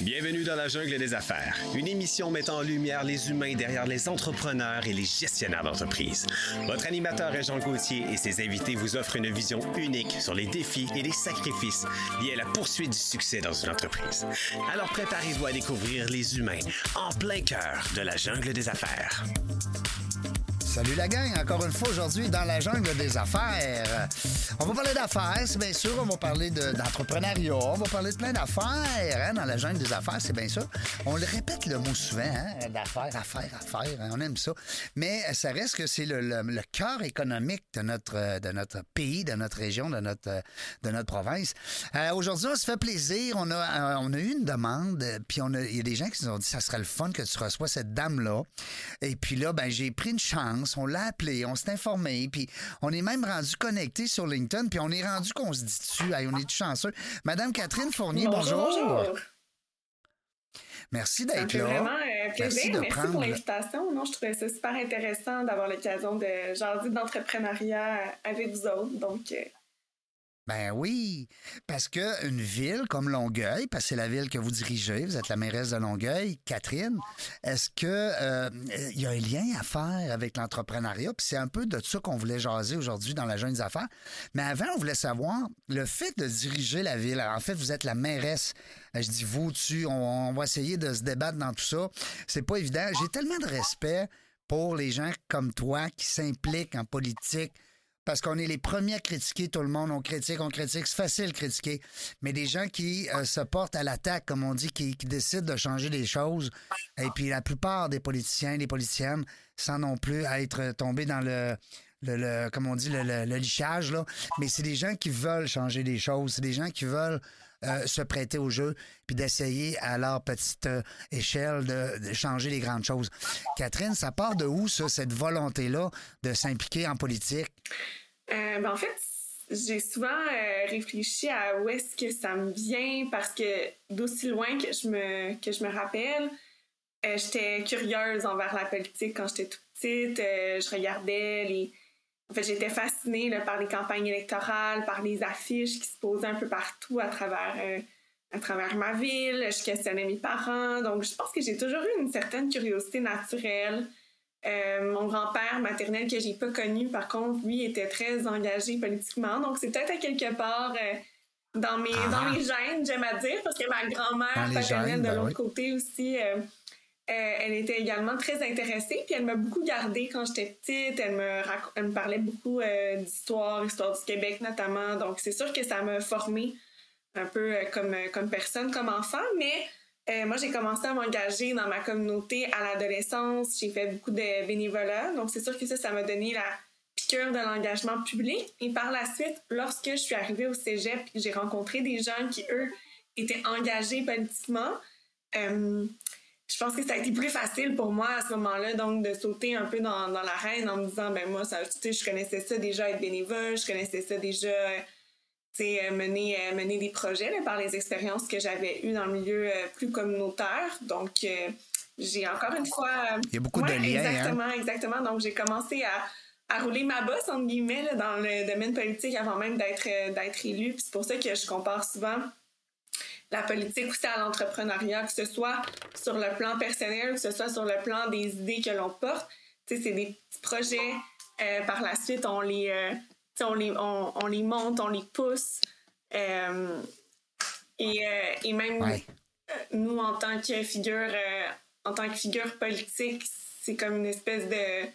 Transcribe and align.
Bienvenue 0.00 0.42
dans 0.42 0.56
la 0.56 0.68
jungle 0.68 0.98
des 0.98 1.14
affaires, 1.14 1.56
une 1.74 1.86
émission 1.86 2.30
mettant 2.30 2.58
en 2.58 2.62
lumière 2.62 3.04
les 3.04 3.30
humains 3.30 3.54
derrière 3.54 3.86
les 3.86 4.08
entrepreneurs 4.08 4.86
et 4.86 4.92
les 4.92 5.04
gestionnaires 5.04 5.62
d'entreprise. 5.62 6.26
Votre 6.66 6.86
animateur 6.86 7.34
est 7.34 7.44
Jean 7.44 7.58
Gauthier 7.58 8.04
et 8.12 8.16
ses 8.16 8.44
invités 8.44 8.74
vous 8.74 8.96
offrent 8.96 9.16
une 9.16 9.32
vision 9.32 9.60
unique 9.76 10.10
sur 10.20 10.34
les 10.34 10.46
défis 10.46 10.88
et 10.96 11.02
les 11.02 11.12
sacrifices 11.12 11.86
liés 12.20 12.32
à 12.34 12.44
la 12.44 12.46
poursuite 12.46 12.90
du 12.90 12.98
succès 12.98 13.40
dans 13.40 13.52
une 13.52 13.70
entreprise. 13.70 14.26
Alors 14.72 14.88
préparez-vous 14.88 15.46
à 15.46 15.52
découvrir 15.52 16.08
les 16.08 16.38
humains 16.38 16.60
en 16.96 17.10
plein 17.16 17.40
cœur 17.40 17.84
de 17.96 18.02
la 18.02 18.16
jungle 18.16 18.52
des 18.52 18.68
affaires. 18.68 19.24
Salut 20.74 20.96
la 20.96 21.06
gang, 21.06 21.30
encore 21.38 21.64
une 21.64 21.70
fois 21.70 21.88
aujourd'hui 21.88 22.28
dans 22.28 22.42
la 22.42 22.58
jungle 22.58 22.96
des 22.96 23.16
affaires. 23.16 24.08
On 24.58 24.64
va 24.66 24.74
parler 24.74 24.92
d'affaires, 24.92 25.44
c'est 25.46 25.58
bien 25.60 25.72
sûr. 25.72 25.92
On 26.00 26.04
va 26.04 26.16
parler 26.16 26.50
de- 26.50 26.72
d'entrepreneuriat. 26.72 27.54
On 27.54 27.74
va 27.74 27.86
parler 27.86 28.10
de 28.10 28.16
plein 28.16 28.32
d'affaires 28.32 28.64
hein, 29.28 29.34
dans 29.34 29.44
la 29.44 29.56
jungle 29.56 29.78
des 29.78 29.92
affaires, 29.92 30.18
c'est 30.18 30.32
bien 30.32 30.48
sûr. 30.48 30.68
On 31.06 31.14
le 31.14 31.26
répète 31.26 31.66
le 31.66 31.78
mot 31.78 31.94
souvent, 31.94 32.22
hein, 32.24 32.68
d'affaires, 32.70 33.14
affaires, 33.14 33.48
affaires. 33.54 34.00
hein, 34.00 34.08
on 34.12 34.20
aime 34.20 34.36
ça. 34.36 34.52
Mais 34.96 35.22
ça 35.32 35.52
reste 35.52 35.76
que 35.76 35.86
c'est 35.86 36.06
le, 36.06 36.42
cœur 36.72 37.02
économique 37.02 37.62
de 37.74 37.82
notre, 37.82 38.40
de 38.40 38.50
notre 38.50 38.82
pays, 38.94 39.24
de 39.24 39.34
notre 39.34 39.58
région, 39.58 39.90
de 39.90 40.00
notre, 40.00 40.42
de 40.82 40.90
notre 40.90 41.06
province. 41.06 41.54
Euh, 41.94 42.12
aujourd'hui, 42.14 42.48
on 42.52 42.56
se 42.56 42.64
fait 42.64 42.76
plaisir. 42.76 43.36
On 43.38 43.48
a, 43.52 43.54
euh, 43.54 43.96
on 44.00 44.12
a 44.12 44.18
eu 44.18 44.32
une 44.32 44.44
demande, 44.44 45.04
puis 45.28 45.40
il 45.40 45.76
y 45.76 45.80
a 45.80 45.82
des 45.84 45.94
gens 45.94 46.10
qui 46.10 46.24
nous 46.24 46.32
ont 46.32 46.38
dit 46.38 46.46
ça 46.46 46.60
serait 46.60 46.78
le 46.78 46.84
fun 46.84 47.12
que 47.12 47.22
tu 47.22 47.38
reçois 47.38 47.68
cette 47.68 47.94
dame-là. 47.94 48.42
Et 49.02 49.14
puis 49.14 49.36
là, 49.36 49.52
ben, 49.52 49.70
j'ai 49.70 49.92
pris 49.92 50.10
une 50.10 50.18
chance. 50.18 50.63
On 50.76 50.86
l'a 50.86 51.04
appelé, 51.06 51.44
on 51.46 51.54
s'est 51.54 51.70
informé, 51.70 52.28
puis 52.30 52.48
on 52.82 52.90
est 52.92 53.02
même 53.02 53.24
rendu 53.24 53.56
connecté 53.56 54.06
sur 54.06 54.26
LinkedIn, 54.26 54.68
puis 54.68 54.80
on 54.80 54.90
est 54.90 55.04
rendu 55.06 55.32
qu'on 55.32 55.52
se 55.52 55.60
dit 55.64 55.78
dessus. 55.78 56.12
Hey, 56.12 56.26
on 56.32 56.36
est 56.36 56.50
chanceux. 56.50 56.92
Madame 57.24 57.52
Catherine 57.52 57.92
Fournier, 57.92 58.26
bonjour. 58.26 58.68
bonjour. 58.74 59.18
Merci 60.92 61.26
d'être 61.26 61.52
là. 61.54 61.64
vraiment 61.64 61.90
euh, 61.90 62.28
Merci 62.38 62.40
plaisir. 62.42 62.72
de 62.74 62.78
Merci, 62.80 62.94
prendre- 62.94 63.12
pour 63.12 63.20
l'invitation. 63.22 63.92
Non, 63.92 64.04
je 64.04 64.12
trouvais 64.12 64.34
ça 64.34 64.48
super 64.48 64.74
intéressant 64.74 65.42
d'avoir 65.42 65.68
l'occasion 65.68 66.16
de 66.16 66.54
jaser 66.54 66.90
d'entrepreneuriat 66.90 68.16
avec 68.22 68.50
vous 68.54 68.66
autres. 68.66 68.98
Donc, 68.98 69.32
euh, 69.32 69.42
Ben 70.46 70.72
oui, 70.72 71.26
parce 71.66 71.88
que 71.88 72.26
une 72.26 72.40
ville 72.40 72.82
comme 72.90 73.08
Longueuil, 73.08 73.66
parce 73.66 73.84
que 73.84 73.88
c'est 73.88 73.96
la 73.96 74.08
ville 74.08 74.28
que 74.28 74.36
vous 74.36 74.50
dirigez, 74.50 75.06
vous 75.06 75.16
êtes 75.16 75.28
la 75.28 75.36
mairesse 75.36 75.70
de 75.70 75.76
Longueuil, 75.76 76.38
Catherine, 76.44 76.98
est-ce 77.42 77.70
que 77.70 77.86
euh, 77.86 78.50
y 78.94 79.06
a 79.06 79.10
un 79.10 79.20
lien 79.20 79.58
à 79.58 79.62
faire 79.62 80.12
avec 80.12 80.36
l'entrepreneuriat? 80.36 81.14
Puis 81.14 81.26
c'est 81.28 81.38
un 81.38 81.48
peu 81.48 81.64
de 81.64 81.80
ça 81.82 81.98
qu'on 81.98 82.18
voulait 82.18 82.38
jaser 82.38 82.76
aujourd'hui 82.76 83.14
dans 83.14 83.24
la 83.24 83.38
Jeune 83.38 83.58
affaires. 83.62 83.88
Mais 84.34 84.42
avant, 84.42 84.66
on 84.74 84.78
voulait 84.78 84.94
savoir 84.94 85.48
le 85.68 85.86
fait 85.86 86.12
de 86.18 86.26
diriger 86.26 86.82
la 86.82 86.98
ville. 86.98 87.22
En 87.22 87.40
fait, 87.40 87.54
vous 87.54 87.72
êtes 87.72 87.84
la 87.84 87.94
mairesse. 87.94 88.52
Euh, 88.96 89.00
Je 89.00 89.08
dis 89.10 89.24
vous, 89.24 89.50
tu, 89.50 89.86
on, 89.86 90.28
on 90.28 90.32
va 90.34 90.44
essayer 90.44 90.76
de 90.76 90.92
se 90.92 91.02
débattre 91.02 91.38
dans 91.38 91.54
tout 91.54 91.64
ça. 91.64 91.88
C'est 92.26 92.42
pas 92.42 92.56
évident. 92.56 92.86
J'ai 93.00 93.08
tellement 93.08 93.38
de 93.38 93.46
respect 93.46 94.08
pour 94.46 94.76
les 94.76 94.90
gens 94.90 95.10
comme 95.28 95.54
toi 95.54 95.88
qui 95.96 96.04
s'impliquent 96.04 96.74
en 96.74 96.84
politique 96.84 97.54
parce 98.04 98.20
qu'on 98.20 98.38
est 98.38 98.46
les 98.46 98.58
premiers 98.58 98.94
à 98.94 99.00
critiquer 99.00 99.48
tout 99.48 99.62
le 99.62 99.68
monde. 99.68 99.90
On 99.90 100.00
critique, 100.00 100.40
on 100.40 100.48
critique. 100.48 100.86
C'est 100.86 100.96
facile 100.96 101.28
de 101.28 101.32
critiquer. 101.32 101.80
Mais 102.22 102.32
des 102.32 102.46
gens 102.46 102.66
qui 102.66 103.08
euh, 103.10 103.24
se 103.24 103.40
portent 103.40 103.76
à 103.76 103.82
l'attaque, 103.82 104.26
comme 104.26 104.44
on 104.44 104.54
dit, 104.54 104.70
qui, 104.70 104.94
décident 104.94 105.52
de 105.52 105.56
changer 105.56 105.90
des 105.90 106.06
choses. 106.06 106.50
Et 106.98 107.08
puis 107.14 107.28
la 107.28 107.42
plupart 107.42 107.88
des 107.88 108.00
politiciens, 108.00 108.56
des 108.56 108.66
politiciennes, 108.66 109.24
sans 109.56 109.78
non 109.78 109.96
plus 109.96 110.24
être 110.24 110.72
tombés 110.72 111.06
dans 111.06 111.20
le. 111.20 111.56
Comme 112.52 112.66
on 112.66 112.76
dit, 112.76 112.90
le 112.90 113.36
lichage, 113.36 113.90
là. 113.90 114.04
Mais 114.38 114.48
c'est 114.48 114.62
des 114.62 114.74
gens 114.74 114.94
qui 114.94 115.08
veulent 115.08 115.48
changer 115.48 115.82
des 115.82 115.98
choses. 115.98 116.34
C'est 116.34 116.42
des 116.42 116.52
gens 116.52 116.68
qui 116.68 116.84
veulent 116.84 117.20
euh, 117.66 117.86
se 117.86 118.02
prêter 118.02 118.38
au 118.38 118.50
jeu 118.50 118.74
puis 119.06 119.16
d'essayer 119.16 119.78
à 119.78 119.98
leur 119.98 120.22
petite 120.22 120.66
euh, 120.66 120.82
échelle 121.10 121.64
de, 121.64 122.12
changer 122.12 122.50
les 122.50 122.60
grandes 122.60 122.84
choses. 122.84 123.10
Catherine, 123.56 123.94
ça 123.94 124.12
part 124.12 124.36
de 124.36 124.44
où, 124.44 124.68
ça, 124.68 124.88
cette 124.88 125.12
volonté-là 125.12 125.90
de 126.22 126.32
s'impliquer 126.32 126.86
en 126.86 126.96
politique? 126.96 127.48
euh, 128.32 128.60
ben, 128.60 128.70
en 128.70 128.76
fait, 128.76 128.94
j'ai 129.50 129.80
souvent 129.80 130.08
réfléchi 130.68 131.28
à 131.28 131.60
où 131.60 131.68
est-ce 131.68 131.96
que 131.96 132.10
ça 132.10 132.34
me 132.34 132.52
vient 132.52 133.08
parce 133.10 133.30
que 133.30 133.44
d'aussi 133.90 134.28
loin 134.28 134.58
que 134.58 134.72
je 134.72 134.88
me, 134.88 135.34
que 135.40 135.52
je 135.52 135.64
me 135.64 135.70
rappelle, 135.70 136.30
j'étais 137.02 137.62
curieuse 137.64 138.24
envers 138.24 138.54
la 138.54 138.64
politique 138.64 139.14
quand 139.16 139.28
j'étais 139.28 139.46
toute 139.46 139.62
petite. 139.74 140.16
Je 140.18 140.74
regardais 140.74 141.44
les. 141.44 141.72
En 142.30 142.34
fait, 142.34 142.42
j'étais 142.42 142.70
fascinée 142.70 143.28
là, 143.28 143.40
par 143.42 143.58
les 143.60 143.66
campagnes 143.66 144.06
électorales, 144.06 144.84
par 144.86 145.02
les 145.02 145.22
affiches 145.22 145.78
qui 145.80 145.86
se 145.86 145.98
posaient 145.98 146.26
un 146.26 146.34
peu 146.34 146.48
partout 146.48 146.98
à 146.98 147.08
travers, 147.08 147.54
euh, 147.58 147.78
à 148.32 148.38
travers 148.38 148.74
ma 148.76 148.92
ville. 148.92 149.46
Je 149.50 149.62
questionnais 149.62 150.04
mes 150.06 150.16
parents. 150.16 150.80
Donc, 150.80 151.04
je 151.04 151.14
pense 151.14 151.30
que 151.32 151.40
j'ai 151.40 151.56
toujours 151.56 151.82
eu 151.82 152.00
une 152.02 152.10
certaine 152.10 152.48
curiosité 152.48 153.00
naturelle. 153.00 153.86
Euh, 154.46 154.92
mon 154.92 155.06
grand-père 155.06 155.60
maternel 155.60 156.10
que 156.10 156.18
j'ai 156.18 156.34
pas 156.34 156.48
connu, 156.50 156.88
par 156.88 157.08
contre, 157.08 157.46
lui 157.46 157.64
était 157.64 157.88
très 157.88 158.26
engagé 158.26 158.78
politiquement. 158.78 159.40
Donc, 159.40 159.58
c'est 159.58 159.70
peut-être 159.70 159.90
à 159.92 159.96
quelque 159.96 160.34
part 160.34 160.72
euh, 160.72 160.94
dans, 161.54 161.78
mes, 161.78 161.90
Ah. 161.94 162.08
dans 162.10 162.30
mes 162.30 162.40
gènes, 162.40 162.84
j'aime 162.84 163.04
à 163.04 163.14
dire, 163.18 163.40
parce 163.42 163.56
que 163.56 163.68
ma 163.68 163.86
grand-mère 163.88 164.50
paternelle 164.52 165.00
de 165.00 165.06
ben 165.06 165.14
l'autre 165.14 165.28
oui. 165.28 165.34
côté 165.34 165.72
aussi, 165.72 166.18
euh, 167.10 167.36
elle 167.40 167.52
était 167.52 167.78
également 167.78 168.16
très 168.16 168.42
intéressée. 168.42 169.02
Puis 169.06 169.14
elle 169.14 169.26
m'a 169.26 169.34
beaucoup 169.34 169.62
gardée 169.62 170.08
quand 170.08 170.24
j'étais 170.24 170.56
petite. 170.60 170.98
Elle 170.98 171.16
me, 171.16 171.42
elle 171.74 171.88
me 171.88 171.92
parlait 171.92 172.18
beaucoup 172.18 172.60
euh, 172.60 172.96
d'histoire, 172.96 173.64
histoire 173.64 173.92
du 173.92 174.04
Québec 174.06 174.40
notamment. 174.40 174.96
Donc, 174.96 175.20
c'est 175.20 175.32
sûr 175.32 175.52
que 175.52 175.62
ça 175.62 175.82
m'a 175.82 176.00
formée 176.00 176.54
un 177.14 177.26
peu 177.26 177.54
euh, 177.54 177.64
comme, 177.72 177.94
comme 178.12 178.30
personne, 178.30 178.70
comme 178.70 178.88
enfant, 178.88 179.18
mais 179.38 179.52
moi, 180.26 180.36
j'ai 180.36 180.50
commencé 180.50 180.86
à 180.86 180.92
m'engager 180.92 181.54
dans 181.54 181.66
ma 181.66 181.80
communauté 181.80 182.44
à 182.52 182.60
l'adolescence. 182.62 183.58
J'ai 183.58 183.70
fait 183.70 183.86
beaucoup 183.86 184.10
de 184.10 184.46
bénévolat. 184.46 185.14
Donc, 185.14 185.30
c'est 185.30 185.40
sûr 185.40 185.58
que 185.58 185.64
ça, 185.64 185.78
ça 185.78 185.92
m'a 185.92 186.02
donné 186.02 186.34
la 186.34 186.44
piqûre 186.94 187.32
de 187.32 187.38
l'engagement 187.38 188.02
public. 188.02 188.54
Et 188.60 188.70
par 188.70 188.92
la 188.92 189.06
suite, 189.06 189.42
lorsque 189.48 189.88
je 189.88 189.96
suis 189.96 190.14
arrivée 190.14 190.46
au 190.46 190.52
cégep 190.52 191.00
j'ai 191.14 191.32
rencontré 191.32 191.80
des 191.80 192.02
gens 192.02 192.28
qui, 192.30 192.44
eux, 192.50 192.70
étaient 193.16 193.42
engagés 193.46 194.02
politiquement, 194.02 194.72
je 196.46 196.58
pense 196.58 196.74
que 196.76 196.82
ça 196.82 196.94
a 196.94 196.96
été 196.96 197.10
plus 197.10 197.30
facile 197.30 197.74
pour 197.74 197.90
moi 197.92 198.08
à 198.18 198.22
ce 198.22 198.34
moment-là, 198.34 198.74
donc 198.74 199.02
de 199.02 199.14
sauter 199.14 199.56
un 199.56 199.64
peu 199.64 199.80
dans, 199.80 200.08
dans 200.08 200.22
l'arène 200.22 200.68
en 200.68 200.76
me 200.76 200.86
disant, 200.86 201.10
ben 201.10 201.28
moi, 201.30 201.44
ça, 201.44 201.58
tu 201.64 201.78
sais, 201.80 201.92
je 201.92 202.04
connaissais 202.04 202.40
ça 202.40 202.58
déjà 202.58 202.90
être 202.90 203.00
bénévole, 203.00 203.56
je 203.56 203.66
connaissais 203.66 204.02
ça 204.02 204.18
déjà 204.18 204.48
euh, 204.48 204.78
tu 205.56 205.64
sais, 205.64 205.90
mener, 205.90 206.36
euh, 206.36 206.54
mener 206.56 206.78
des 206.78 206.90
projets 206.90 207.30
là, 207.30 207.38
par 207.44 207.56
les 207.56 207.74
expériences 207.76 208.26
que 208.26 208.40
j'avais 208.40 208.80
eues 208.82 208.92
dans 208.92 209.06
le 209.06 209.12
milieu 209.12 209.48
euh, 209.48 209.66
plus 209.76 209.90
communautaire. 209.90 210.78
Donc, 210.82 211.12
euh, 211.22 211.48
j'ai 211.96 212.26
encore 212.26 212.54
une 212.58 212.66
fois... 212.66 212.90
Il 213.28 213.34
y 213.34 213.36
a 213.36 213.40
beaucoup 213.40 213.62
de 213.62 213.68
liens, 213.68 214.04
hein? 214.04 214.10
Exactement, 214.10 214.50
exactement. 214.50 215.00
Donc, 215.00 215.20
j'ai 215.20 215.32
commencé 215.32 215.84
à, 215.84 216.56
à 216.56 216.60
rouler 216.60 216.82
ma 216.82 217.02
bosse, 217.02 217.28
entre 217.28 217.46
guillemets, 217.46 217.84
là, 217.84 217.94
dans 217.94 218.16
le 218.16 218.52
domaine 218.52 218.74
politique 218.74 219.14
avant 219.14 219.36
même 219.36 219.56
d'être 219.56 219.84
d'être 219.84 220.44
élue. 220.44 220.72
Puis 220.72 220.82
c'est 220.86 220.92
pour 220.92 221.04
ça 221.04 221.16
que 221.16 221.34
je 221.34 221.46
compare 221.46 221.84
souvent 221.84 222.18
la 223.34 223.42
politique 223.42 223.90
aussi 223.90 224.06
à 224.06 224.18
l'entrepreneuriat, 224.18 225.02
que 225.04 225.12
ce 225.12 225.24
soit 225.24 225.60
sur 225.94 226.14
le 226.14 226.36
plan 226.36 226.56
personnel, 226.58 227.14
que 227.14 227.20
ce 227.20 227.32
soit 227.32 227.48
sur 227.48 227.64
le 227.64 227.82
plan 227.82 228.08
des 228.08 228.28
idées 228.36 228.60
que 228.62 228.70
l'on 228.70 228.90
porte. 228.90 229.28
Tu 229.66 229.76
sais, 229.76 229.82
c'est 229.82 229.92
des 229.92 230.06
petits 230.06 230.40
projets. 230.40 230.92
Euh, 231.42 231.62
par 231.66 231.82
la 231.82 231.96
suite, 231.96 232.24
on 232.26 232.40
les, 232.40 232.68
euh, 232.70 232.94
on 233.40 233.54
les, 233.54 233.72
on, 233.72 234.12
on 234.22 234.26
les 234.26 234.42
monte, 234.44 234.78
on 234.78 234.88
les 234.88 235.02
pousse. 235.12 235.60
Euh, 236.14 236.80
et, 237.78 238.06
euh, 238.06 238.34
et 238.44 238.52
même 238.52 238.80
Ouais. 238.80 239.02
nous, 239.72 239.98
en 239.98 240.14
tant 240.16 240.40
que 240.40 240.62
figure, 240.62 241.10
en 241.84 241.92
tant 241.92 242.08
que 242.08 242.14
figure 242.14 242.56
politique, 242.58 243.24
c'est 243.62 243.74
comme 243.76 243.96
une 243.96 244.06
espèce 244.06 244.48
de 244.48 244.86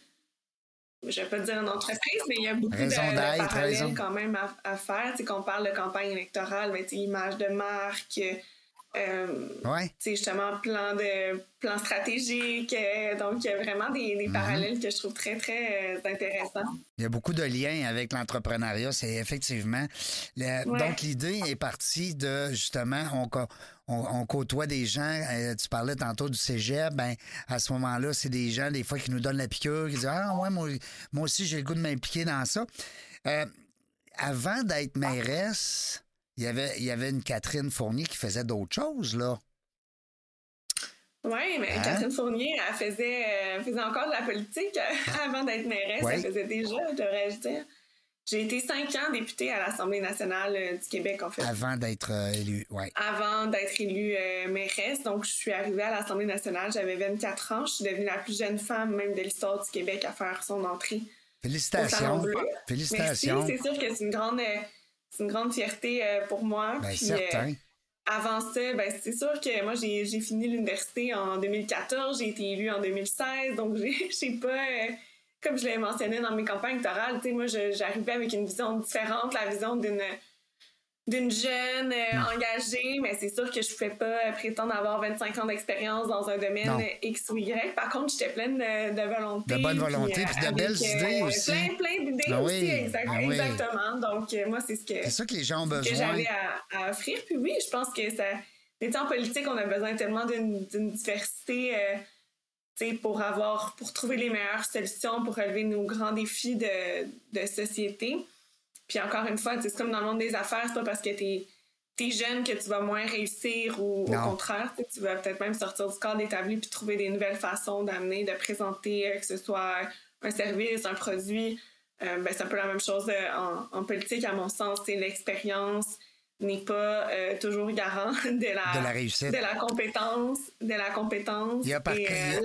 je 1.09 1.21
vais 1.21 1.27
pas 1.27 1.39
dire 1.39 1.61
une 1.61 1.69
entreprise, 1.69 2.21
mais 2.27 2.35
il 2.37 2.43
y 2.43 2.47
a 2.47 2.53
beaucoup 2.55 2.75
de, 2.75 2.81
Raison 2.81 3.01
de 3.11 3.15
parallèles 3.37 3.93
quand 3.95 4.11
même 4.11 4.35
à, 4.35 4.55
à 4.63 4.75
faire. 4.77 5.13
Tu 5.17 5.25
qu'on 5.25 5.41
parle 5.43 5.69
de 5.69 5.75
campagne 5.75 6.11
électorale, 6.11 6.71
ben, 6.71 6.83
tu 6.83 6.89
sais, 6.89 6.95
image 6.97 7.37
de 7.37 7.47
marque, 7.47 8.19
euh, 8.97 9.49
Ouais. 9.65 9.91
justement, 10.03 10.57
plan, 10.63 10.95
de, 10.95 11.39
plan 11.59 11.77
stratégique. 11.77 12.73
euh, 12.73 13.15
donc, 13.17 13.43
il 13.43 13.51
y 13.51 13.53
a 13.53 13.57
vraiment 13.57 13.91
des, 13.91 14.15
Mhm. 14.15 14.17
des 14.17 14.29
parallèles 14.33 14.79
que 14.79 14.89
je 14.89 14.97
trouve 14.97 15.13
très, 15.13 15.37
très 15.37 15.95
euh, 15.95 16.11
intéressants. 16.11 16.63
Il 16.97 17.03
y 17.03 17.05
a 17.05 17.09
beaucoup 17.09 17.33
de 17.33 17.43
liens 17.43 17.87
avec 17.87 18.11
l'entrepreneuriat, 18.13 18.91
c'est 18.91 19.13
effectivement. 19.15 19.85
le- 20.37 20.67
Ouais. 20.67 20.79
Donc, 20.79 21.01
l'idée 21.01 21.39
est 21.47 21.55
partie 21.55 22.15
de, 22.15 22.49
justement, 22.49 23.03
on, 23.13 23.27
on, 23.89 24.21
on 24.21 24.25
côtoie 24.25 24.67
des 24.67 24.85
gens, 24.85 25.01
euh, 25.31 25.55
tu 25.55 25.67
parlais 25.67 25.95
tantôt 25.95 26.29
du 26.29 26.37
cégep, 26.37 26.93
ben, 26.93 27.15
à 27.47 27.59
ce 27.59 27.73
moment-là, 27.73 28.13
c'est 28.13 28.29
des 28.29 28.51
gens, 28.51 28.69
des 28.71 28.83
fois, 28.83 28.99
qui 28.99 29.09
nous 29.11 29.19
donnent 29.19 29.37
la 29.37 29.47
piqûre, 29.47 29.87
qui 29.87 29.95
disent 29.95 30.05
Ah, 30.05 30.35
ouais, 30.37 30.49
moi, 30.49 30.69
moi 31.11 31.23
aussi, 31.23 31.45
j'ai 31.45 31.57
le 31.57 31.63
goût 31.63 31.73
de 31.73 31.81
m'impliquer 31.81 32.23
dans 32.23 32.45
ça. 32.45 32.65
Euh, 33.27 33.45
avant 34.15 34.63
d'être 34.63 34.95
mairesse, 34.95 36.03
il 36.37 36.43
y 36.43 36.47
avait, 36.47 36.73
il 36.77 36.83
y 36.83 36.91
avait 36.91 37.09
une 37.09 37.23
Catherine 37.23 37.71
Fournier 37.71 38.05
qui 38.05 38.17
faisait 38.17 38.43
d'autres 38.43 38.75
choses, 38.75 39.17
là. 39.17 39.39
Oui, 41.23 41.57
mais 41.59 41.71
Hein? 41.71 41.81
Catherine 41.83 42.11
Fournier, 42.11 42.57
elle 42.67 42.75
faisait, 42.75 43.25
euh, 43.25 43.63
faisait 43.63 43.81
encore 43.81 44.05
de 44.07 44.11
la 44.11 44.21
politique 44.21 44.77
avant 45.25 45.43
d'être 45.43 45.67
mairesse. 45.67 46.03
Ouais. 46.03 46.13
Elle 46.15 46.21
faisait 46.21 46.45
déjà, 46.45 46.91
devrais-je 46.93 47.39
dire. 47.39 47.65
J'ai 48.29 48.43
été 48.43 48.59
cinq 48.59 48.93
ans 48.95 49.11
députée 49.11 49.51
à 49.51 49.57
l'Assemblée 49.57 50.01
nationale 50.01 50.55
euh, 50.55 50.77
du 50.77 50.87
Québec, 50.87 51.23
en 51.23 51.31
fait. 51.31 51.41
Avant 51.41 51.75
d'être 51.77 52.11
euh, 52.11 52.31
élue, 52.31 52.65
oui. 52.69 52.83
Avant 52.93 53.47
d'être 53.47 53.81
élue 53.81 54.15
euh, 54.15 54.47
mairesse. 54.49 55.01
Donc, 55.01 55.25
je 55.25 55.31
suis 55.31 55.51
arrivée 55.51 55.81
à 55.81 55.89
l'Assemblée 55.89 56.25
nationale, 56.25 56.71
j'avais 56.71 56.95
24 56.95 57.51
ans. 57.53 57.65
Je 57.65 57.73
suis 57.73 57.85
devenue 57.85 58.05
la 58.05 58.19
plus 58.19 58.37
jeune 58.37 58.59
femme, 58.59 58.93
même 58.95 59.15
de 59.15 59.21
l'histoire 59.21 59.63
du 59.63 59.71
Québec, 59.71 60.05
à 60.05 60.11
faire 60.11 60.43
son 60.43 60.63
entrée. 60.63 61.01
Félicitations. 61.41 62.23
Félicitations. 62.67 63.47
C'est 63.47 63.57
sûr 63.57 63.79
que 63.79 63.95
c'est 63.95 64.03
une 64.03 64.11
grande, 64.11 64.41
une 65.19 65.27
grande 65.27 65.51
fierté 65.51 66.03
pour 66.27 66.43
moi. 66.43 66.77
Bien, 66.81 66.95
certain. 66.95 67.53
avant 68.05 68.41
ça, 68.41 68.73
ben, 68.73 68.93
c'est 69.01 69.17
sûr 69.17 69.39
que 69.41 69.63
moi, 69.63 69.73
j'ai 69.73 70.05
fini 70.21 70.47
l'université 70.47 71.15
en 71.15 71.37
2014, 71.37 72.19
j'ai 72.19 72.29
été 72.29 72.51
élue 72.51 72.69
en 72.69 72.81
2016, 72.81 73.55
donc 73.55 73.77
j'ai 74.21 74.31
pas 74.33 74.67
comme 75.41 75.57
je 75.57 75.65
l'ai 75.65 75.77
mentionné 75.77 76.19
dans 76.19 76.35
mes 76.35 76.43
campagnes 76.43 76.75
électorales, 76.75 77.21
moi, 77.33 77.47
j'arrivais 77.47 78.11
avec 78.11 78.33
une 78.33 78.45
vision 78.45 78.79
différente, 78.79 79.33
la 79.33 79.49
vision 79.49 79.75
d'une 79.75 80.01
d'une 81.09 81.31
jeune 81.31 81.91
euh, 81.91 82.35
engagée, 82.35 82.99
mais 83.01 83.17
c'est 83.19 83.29
sûr 83.29 83.49
que 83.51 83.61
je 83.61 83.71
ne 83.71 83.73
pouvais 83.73 83.95
pas 83.95 84.31
prétendre 84.33 84.73
avoir 84.75 85.01
25 85.01 85.37
ans 85.39 85.45
d'expérience 85.45 86.07
dans 86.07 86.29
un 86.29 86.37
domaine 86.37 86.71
X 87.01 87.29
ou 87.29 87.37
Y. 87.37 87.73
Par 87.75 87.89
contre, 87.89 88.13
j'étais 88.13 88.31
pleine 88.31 88.57
de, 88.57 89.15
volonté. 89.15 89.55
De 89.55 89.61
bonne 89.61 89.79
volonté, 89.79 90.23
puis, 90.25 90.47
de 90.47 90.53
belles 90.53 90.71
euh, 90.71 90.97
idées 90.97 91.21
aussi. 91.23 91.51
Plein, 91.51 91.75
plein 91.75 92.05
d'idées 92.05 92.23
ben 92.29 92.39
aussi, 92.41 92.89
ben 92.93 93.31
exactement. 93.31 93.99
Donc, 93.99 94.33
euh, 94.33 94.47
moi, 94.47 94.59
c'est 94.65 94.75
ce 94.75 94.85
que... 94.85 95.03
C'est 95.03 95.09
ça 95.09 95.25
que 95.25 95.33
les 95.33 95.43
gens 95.43 95.63
ont 95.63 95.67
besoin. 95.67 95.91
que 95.91 95.97
j'avais 95.97 96.27
à, 96.27 96.91
offrir. 96.91 97.17
Puis 97.25 97.37
oui, 97.37 97.53
je 97.65 97.69
pense 97.71 97.89
que 97.91 98.07
ça... 98.15 98.25
En 99.01 99.07
politique, 99.07 99.45
on 99.47 99.57
a 99.57 99.65
besoin 99.65 99.95
tellement 99.95 100.25
d'une 100.25 100.91
diversité 100.91 101.73
pour 103.01 103.21
avoir, 103.21 103.75
pour 103.75 103.93
trouver 103.93 104.17
les 104.17 104.29
meilleures 104.29 104.65
solutions, 104.65 105.23
pour 105.23 105.35
relever 105.35 105.63
nos 105.63 105.83
grands 105.83 106.11
défis 106.11 106.55
de, 106.55 107.05
de 107.33 107.45
société. 107.45 108.25
Puis 108.87 108.99
encore 108.99 109.25
une 109.27 109.37
fois, 109.37 109.61
c'est 109.61 109.75
comme 109.75 109.91
dans 109.91 109.99
le 109.99 110.05
monde 110.05 110.19
des 110.19 110.35
affaires, 110.35 110.65
c'est 110.67 110.73
pas 110.73 110.83
parce 110.83 111.01
que 111.01 111.09
t'es 111.09 111.47
es 111.99 112.11
jeune 112.11 112.43
que 112.43 112.53
tu 112.53 112.69
vas 112.69 112.79
moins 112.79 113.05
réussir 113.05 113.81
ou 113.81 114.05
au 114.05 114.29
contraire, 114.29 114.73
tu 114.91 115.01
vas 115.01 115.15
peut-être 115.15 115.39
même 115.39 115.53
sortir 115.53 115.89
du 115.89 115.99
cadre 115.99 116.21
établi 116.21 116.57
puis 116.57 116.69
trouver 116.69 116.95
des 116.95 117.09
nouvelles 117.09 117.35
façons 117.35 117.83
d'amener, 117.83 118.23
de 118.23 118.31
présenter, 118.33 119.07
euh, 119.07 119.19
que 119.19 119.25
ce 119.25 119.37
soit 119.37 119.75
un 120.21 120.31
service, 120.31 120.85
un 120.85 120.93
produit. 120.93 121.59
Euh, 122.01 122.17
ben, 122.19 122.33
c'est 122.33 122.43
un 122.43 122.47
peu 122.47 122.55
la 122.55 122.67
même 122.67 122.79
chose 122.79 123.09
euh, 123.09 123.35
en, 123.35 123.77
en 123.77 123.83
politique, 123.83 124.23
à 124.23 124.31
mon 124.33 124.47
sens, 124.47 124.79
c'est 124.85 124.95
l'expérience, 124.95 125.99
n'est 126.39 126.59
pas 126.59 127.09
euh, 127.09 127.37
toujours 127.39 127.69
garant 127.71 128.11
de 128.25 128.55
la, 128.55 128.79
de 128.79 128.83
la 128.83 128.91
réussite, 128.91 129.31
de 129.31 129.37
la 129.37 129.55
compétence, 129.55 130.39
de 130.61 130.73
la 130.73 130.89
compétence. 130.91 131.65
Il 131.65 131.69
y 131.69 131.73
a 131.73 131.81
euh, 131.87 132.41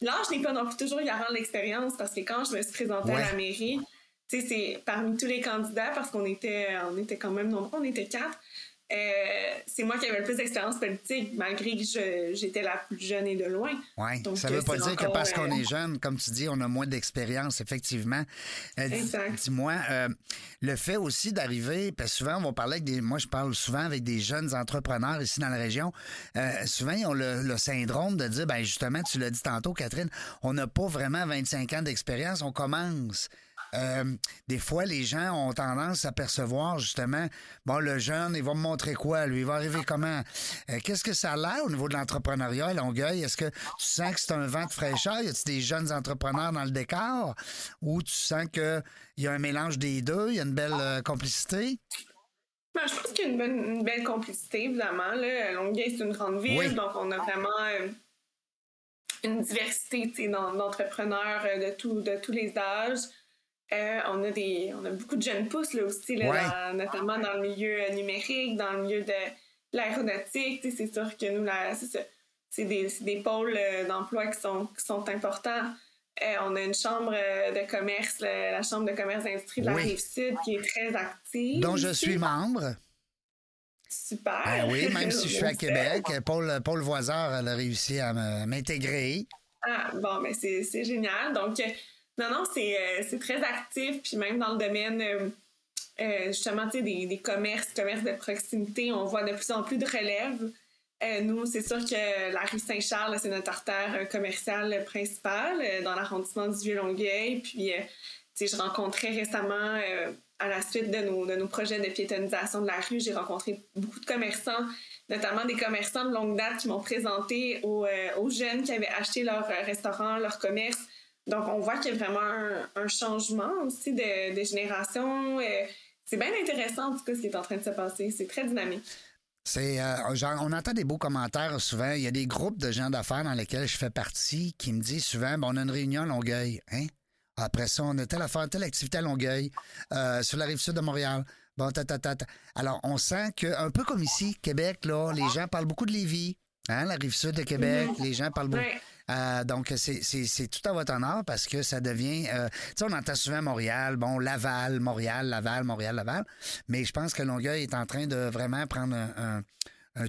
l'âge, 0.00 0.30
n'est 0.30 0.42
pas 0.42 0.52
non 0.52 0.66
plus 0.66 0.76
toujours 0.76 1.00
garant 1.02 1.28
de 1.30 1.34
l'expérience 1.34 1.94
parce 1.96 2.12
que 2.12 2.20
quand 2.20 2.44
je 2.44 2.56
me 2.56 2.62
suis 2.62 2.72
présentée 2.72 3.12
à 3.12 3.30
la 3.30 3.32
mairie, 3.34 3.80
tu 4.28 4.40
sais, 4.40 4.46
c'est 4.46 4.82
parmi 4.84 5.16
tous 5.16 5.26
les 5.26 5.40
candidats 5.40 5.90
parce 5.94 6.10
qu'on 6.10 6.24
était, 6.24 6.68
on 6.90 6.98
était 6.98 7.16
quand 7.16 7.30
même 7.30 7.48
nombreux, 7.48 7.78
on 7.80 7.84
était 7.84 8.06
quatre. 8.06 8.38
Euh, 8.90 8.96
c'est 9.66 9.84
moi 9.84 9.98
qui 9.98 10.06
avais 10.06 10.20
le 10.20 10.24
plus 10.24 10.36
d'expérience 10.36 10.78
politique, 10.78 11.32
malgré 11.36 11.76
que 11.76 12.32
j'étais 12.32 12.62
la 12.62 12.82
plus 12.88 12.98
jeune 12.98 13.26
et 13.26 13.36
de 13.36 13.44
loin. 13.44 13.72
Oui, 13.98 14.22
ça 14.34 14.48
ne 14.48 14.56
veut 14.56 14.62
pas 14.62 14.78
dire 14.78 14.96
que 14.96 15.06
parce 15.12 15.32
qu'on 15.32 15.50
est 15.50 15.64
jeune, 15.64 15.98
comme 15.98 16.16
tu 16.16 16.30
dis, 16.30 16.48
on 16.48 16.58
a 16.62 16.68
moins 16.68 16.86
d'expérience, 16.86 17.60
effectivement. 17.60 18.22
Euh, 18.78 18.88
dis-moi, 19.42 19.74
euh, 19.90 20.08
le 20.62 20.76
fait 20.76 20.96
aussi 20.96 21.34
d'arriver, 21.34 21.92
parce 21.92 22.12
que 22.12 22.16
souvent, 22.16 22.38
on 22.38 22.42
va 22.42 22.52
parler 22.52 22.74
avec 22.74 22.84
des. 22.84 23.02
Moi, 23.02 23.18
je 23.18 23.26
parle 23.26 23.54
souvent 23.54 23.84
avec 23.84 24.04
des 24.04 24.20
jeunes 24.20 24.54
entrepreneurs 24.54 25.20
ici 25.20 25.38
dans 25.38 25.50
la 25.50 25.56
région. 25.56 25.92
souvent, 26.64 26.92
ils 26.92 27.06
ont 27.06 27.12
le, 27.12 27.42
le, 27.42 27.58
syndrome 27.58 28.16
de 28.16 28.26
dire, 28.26 28.46
ben 28.46 28.62
justement, 28.62 29.02
tu 29.02 29.18
l'as 29.18 29.30
dit 29.30 29.42
tantôt, 29.42 29.74
Catherine, 29.74 30.08
on 30.42 30.54
n'a 30.54 30.66
pas 30.66 30.86
vraiment 30.86 31.26
25 31.26 31.72
ans 31.74 31.82
d'expérience, 31.82 32.40
on 32.40 32.52
commence. 32.52 33.28
Euh, 33.74 34.04
des 34.46 34.58
fois, 34.58 34.84
les 34.84 35.04
gens 35.04 35.48
ont 35.48 35.52
tendance 35.52 36.04
à 36.04 36.12
percevoir 36.12 36.78
justement, 36.78 37.26
bon, 37.66 37.78
le 37.78 37.98
jeune, 37.98 38.34
il 38.34 38.42
va 38.42 38.54
me 38.54 38.60
montrer 38.60 38.94
quoi, 38.94 39.26
lui, 39.26 39.40
il 39.40 39.46
va 39.46 39.54
arriver 39.54 39.80
comment? 39.86 40.22
Euh, 40.70 40.78
qu'est-ce 40.82 41.04
que 41.04 41.12
ça 41.12 41.32
a 41.32 41.36
l'air 41.36 41.64
au 41.64 41.70
niveau 41.70 41.88
de 41.88 41.94
l'entrepreneuriat 41.94 42.68
à 42.68 42.74
Longueuil? 42.74 43.22
Est-ce 43.22 43.36
que 43.36 43.48
tu 43.50 43.54
sens 43.78 44.14
que 44.14 44.20
c'est 44.20 44.32
un 44.32 44.46
vent 44.46 44.64
de 44.64 44.72
fraîcheur? 44.72 45.20
Y 45.20 45.28
a-t-il 45.28 45.54
des 45.54 45.60
jeunes 45.60 45.92
entrepreneurs 45.92 46.52
dans 46.52 46.64
le 46.64 46.70
décor? 46.70 47.34
Ou 47.82 48.02
tu 48.02 48.12
sens 48.12 48.46
qu'il 48.52 48.82
y 49.18 49.26
a 49.26 49.32
un 49.32 49.38
mélange 49.38 49.78
des 49.78 50.02
deux, 50.02 50.30
il 50.30 50.36
y 50.36 50.40
a 50.40 50.44
une 50.44 50.54
belle 50.54 50.72
euh, 50.78 51.02
complicité? 51.02 51.78
Ben, 52.74 52.82
je 52.86 52.94
pense 52.94 53.12
qu'il 53.12 53.36
y 53.36 53.40
a 53.40 53.44
une, 53.44 53.82
belle 53.82 54.04
complicité, 54.04 54.64
évidemment. 54.64 55.12
Là. 55.14 55.52
Longueuil, 55.52 55.94
c'est 55.96 56.04
une 56.04 56.12
grande 56.12 56.40
ville, 56.40 56.74
donc 56.74 56.90
on 56.94 57.10
a 57.10 57.18
vraiment 57.18 57.48
une 59.24 59.42
diversité 59.42 60.28
d'entrepreneurs 60.28 61.42
de, 61.42 62.02
de 62.02 62.20
tous 62.20 62.32
les 62.32 62.56
âges. 62.56 63.00
Euh, 63.72 64.00
on, 64.08 64.24
a 64.24 64.30
des, 64.30 64.72
on 64.74 64.84
a 64.86 64.90
beaucoup 64.90 65.16
de 65.16 65.22
jeunes 65.22 65.48
pousses 65.48 65.74
là, 65.74 65.84
aussi, 65.84 66.16
là, 66.16 66.72
notamment 66.72 67.18
dans 67.18 67.34
le 67.34 67.48
milieu 67.48 67.82
euh, 67.82 67.94
numérique, 67.94 68.56
dans 68.56 68.72
le 68.72 68.82
milieu 68.82 69.02
de 69.02 69.12
l'aéronautique. 69.72 70.66
C'est 70.74 70.92
sûr 70.92 71.14
que 71.18 71.30
nous, 71.30 71.46
c'est 72.48 72.64
des, 72.64 72.88
des, 73.00 73.20
pôles 73.20 73.54
euh, 73.58 73.86
d'emploi 73.86 74.28
qui 74.28 74.40
sont, 74.40 74.66
qui 74.66 74.82
sont 74.82 75.06
importants. 75.10 75.74
on 76.40 76.56
a 76.56 76.62
une 76.62 76.74
chambre 76.74 77.12
de 77.12 77.70
commerce, 77.70 78.20
la, 78.20 78.62
chambre 78.62 78.90
de 78.90 78.96
commerce 78.96 79.24
d'industrie 79.24 79.60
de 79.60 79.66
la 79.66 79.74
Rive-Sud, 79.74 80.36
qui 80.44 80.54
est 80.54 80.66
très 80.66 80.96
active. 80.96 81.60
Dont 81.60 81.76
je 81.76 81.92
suis 81.92 82.16
membre. 82.16 82.74
Super. 83.90 84.42
Ben 84.44 84.70
oui, 84.70 84.88
même 84.92 85.10
si 85.10 85.28
je 85.28 85.34
suis 85.34 85.44
à 85.44 85.54
Québec, 85.54 86.06
Paul, 86.24 86.60
Paul 86.64 86.80
Voisard 86.80 87.32
a 87.32 87.54
réussi 87.54 88.00
à 88.00 88.14
m'intégrer. 88.46 89.26
Ah, 89.62 89.90
bon, 89.94 90.20
mais 90.20 90.32
c'est 90.32 90.84
génial. 90.84 91.34
Donc, 91.34 91.60
non, 92.18 92.30
non, 92.30 92.42
euh, 92.56 93.02
c'est 93.08 93.18
très 93.20 93.42
actif. 93.42 94.02
Puis 94.02 94.16
même 94.16 94.38
dans 94.38 94.52
le 94.52 94.58
domaine, 94.58 95.00
euh, 95.00 95.28
euh, 96.00 96.26
justement, 96.26 96.66
des, 96.66 97.06
des 97.06 97.18
commerces, 97.18 97.68
commerces 97.74 98.02
de 98.02 98.12
proximité, 98.12 98.92
on 98.92 99.04
voit 99.04 99.22
de 99.22 99.34
plus 99.34 99.50
en 99.52 99.62
plus 99.62 99.78
de 99.78 99.86
relève. 99.86 100.50
nous, 101.22 101.46
c'est 101.46 101.62
sûr 101.62 101.78
que 101.78 102.32
la 102.32 102.40
rue 102.40 102.58
Saint-Charles, 102.58 103.18
c'est 103.20 103.28
notre 103.28 103.50
artère 103.50 104.08
commerciale 104.08 104.84
principale 104.84 105.82
dans 105.84 105.94
l'arrondissement 105.94 106.48
du 106.48 106.58
Vieux-Longueuil. 106.58 107.40
Puis, 107.40 107.72
je 108.40 108.56
rencontrais 108.56 109.10
récemment, 109.10 109.80
à 110.40 110.48
la 110.48 110.62
suite 110.62 110.90
de 110.90 110.98
nos, 110.98 111.24
de 111.24 111.36
nos 111.36 111.46
projets 111.46 111.78
de 111.78 111.92
piétonisation 111.92 112.62
de 112.62 112.66
la 112.66 112.80
rue, 112.80 113.00
j'ai 113.00 113.12
rencontré 113.12 113.60
beaucoup 113.76 114.00
de 114.00 114.06
commerçants, 114.06 114.66
notamment 115.08 115.44
des 115.44 115.56
commerçants 115.56 116.04
de 116.04 116.14
longue 116.14 116.36
date 116.36 116.58
qui 116.58 116.68
m'ont 116.68 116.80
présenté 116.80 117.60
aux, 117.62 117.86
aux 118.16 118.30
jeunes 118.30 118.62
qui 118.62 118.72
avaient 118.72 118.88
acheté 118.88 119.22
leur 119.22 119.46
restaurant, 119.66 120.18
leur 120.18 120.38
commerce, 120.38 120.87
donc, 121.28 121.46
on 121.46 121.58
voit 121.60 121.76
qu'il 121.78 121.94
y 121.94 121.94
a 121.94 121.98
vraiment 121.98 122.20
un, 122.74 122.88
changement 122.88 123.52
aussi 123.64 123.92
de, 123.92 124.42
génération. 124.42 125.38
C'est 126.04 126.16
bien 126.16 126.30
intéressant, 126.42 126.92
en 126.92 126.96
tout 126.96 127.04
cas, 127.04 127.14
ce 127.14 127.20
qui 127.20 127.26
est 127.26 127.36
en 127.36 127.42
train 127.42 127.58
de 127.58 127.62
se 127.62 127.70
passer. 127.70 128.10
C'est 128.10 128.26
très 128.26 128.46
dynamique. 128.46 128.84
C'est 129.44 129.80
euh, 129.80 129.96
on 130.40 130.52
entend 130.52 130.72
des 130.72 130.84
beaux 130.84 130.98
commentaires 130.98 131.58
souvent. 131.60 131.92
Il 131.92 132.02
y 132.02 132.06
a 132.06 132.10
des 132.10 132.26
groupes 132.26 132.58
de 132.58 132.70
gens 132.70 132.90
d'affaires 132.90 133.24
dans 133.24 133.32
lesquels 133.32 133.66
je 133.66 133.78
fais 133.78 133.88
partie 133.88 134.52
qui 134.58 134.74
me 134.74 134.80
disent 134.82 135.06
souvent 135.06 135.38
bon, 135.38 135.54
on 135.54 135.56
a 135.56 135.62
une 135.62 135.70
réunion 135.70 136.02
à 136.02 136.06
Longueuil. 136.06 136.60
Hein? 136.70 136.86
Après 137.36 137.66
ça, 137.66 137.84
on 137.84 137.96
a 137.96 138.04
telle 138.04 138.20
affaire, 138.20 138.48
telle 138.50 138.64
activité 138.64 138.98
à 138.98 139.02
Longueuil, 139.02 139.50
euh, 139.94 140.22
sur 140.22 140.36
la 140.36 140.44
rive 140.44 140.58
sud 140.58 140.74
de 140.74 140.80
Montréal. 140.80 141.24
Bon, 141.56 141.70
ta, 141.70 141.84
ta, 141.84 141.98
ta, 141.98 142.14
Alors, 142.54 142.78
on 142.82 142.98
sent 142.98 143.32
que, 143.36 143.46
un 143.46 143.70
peu 143.70 143.84
comme 143.84 144.02
ici, 144.02 144.36
Québec, 144.42 144.84
là, 144.84 145.12
les 145.12 145.28
gens 145.30 145.48
parlent 145.48 145.66
beaucoup 145.66 145.86
de 145.86 145.92
Lévis, 145.92 146.36
hein, 146.68 146.84
la 146.84 146.96
rive 146.96 147.14
sud 147.14 147.32
de 147.32 147.42
Québec. 147.42 147.88
Mm-hmm. 147.88 148.02
Les 148.02 148.12
gens 148.12 148.30
parlent 148.30 148.48
beaucoup. 148.48 148.62
Euh, 149.10 149.44
donc, 149.44 149.72
c'est 149.76 150.48
tout 150.48 150.68
à 150.68 150.72
votre 150.72 150.92
honneur 150.92 151.24
parce 151.26 151.46
que 151.46 151.62
ça 151.62 151.80
devient. 151.80 152.26
Euh, 152.32 152.48
tu 152.48 152.74
sais, 152.76 152.84
on 152.84 152.92
entend 152.92 153.14
souvent 153.14 153.42
Montréal, 153.42 153.96
bon, 153.96 154.18
Laval, 154.18 154.80
Montréal, 154.80 155.28
Laval, 155.28 155.64
Montréal, 155.64 155.96
Laval. 155.96 156.24
Mais 156.68 156.84
je 156.84 156.92
pense 156.92 157.14
que 157.14 157.22
Longueuil 157.22 157.62
est 157.62 157.74
en 157.74 157.86
train 157.86 158.06
de 158.06 158.16
vraiment 158.16 158.66
prendre 158.66 158.94
un, 158.94 159.42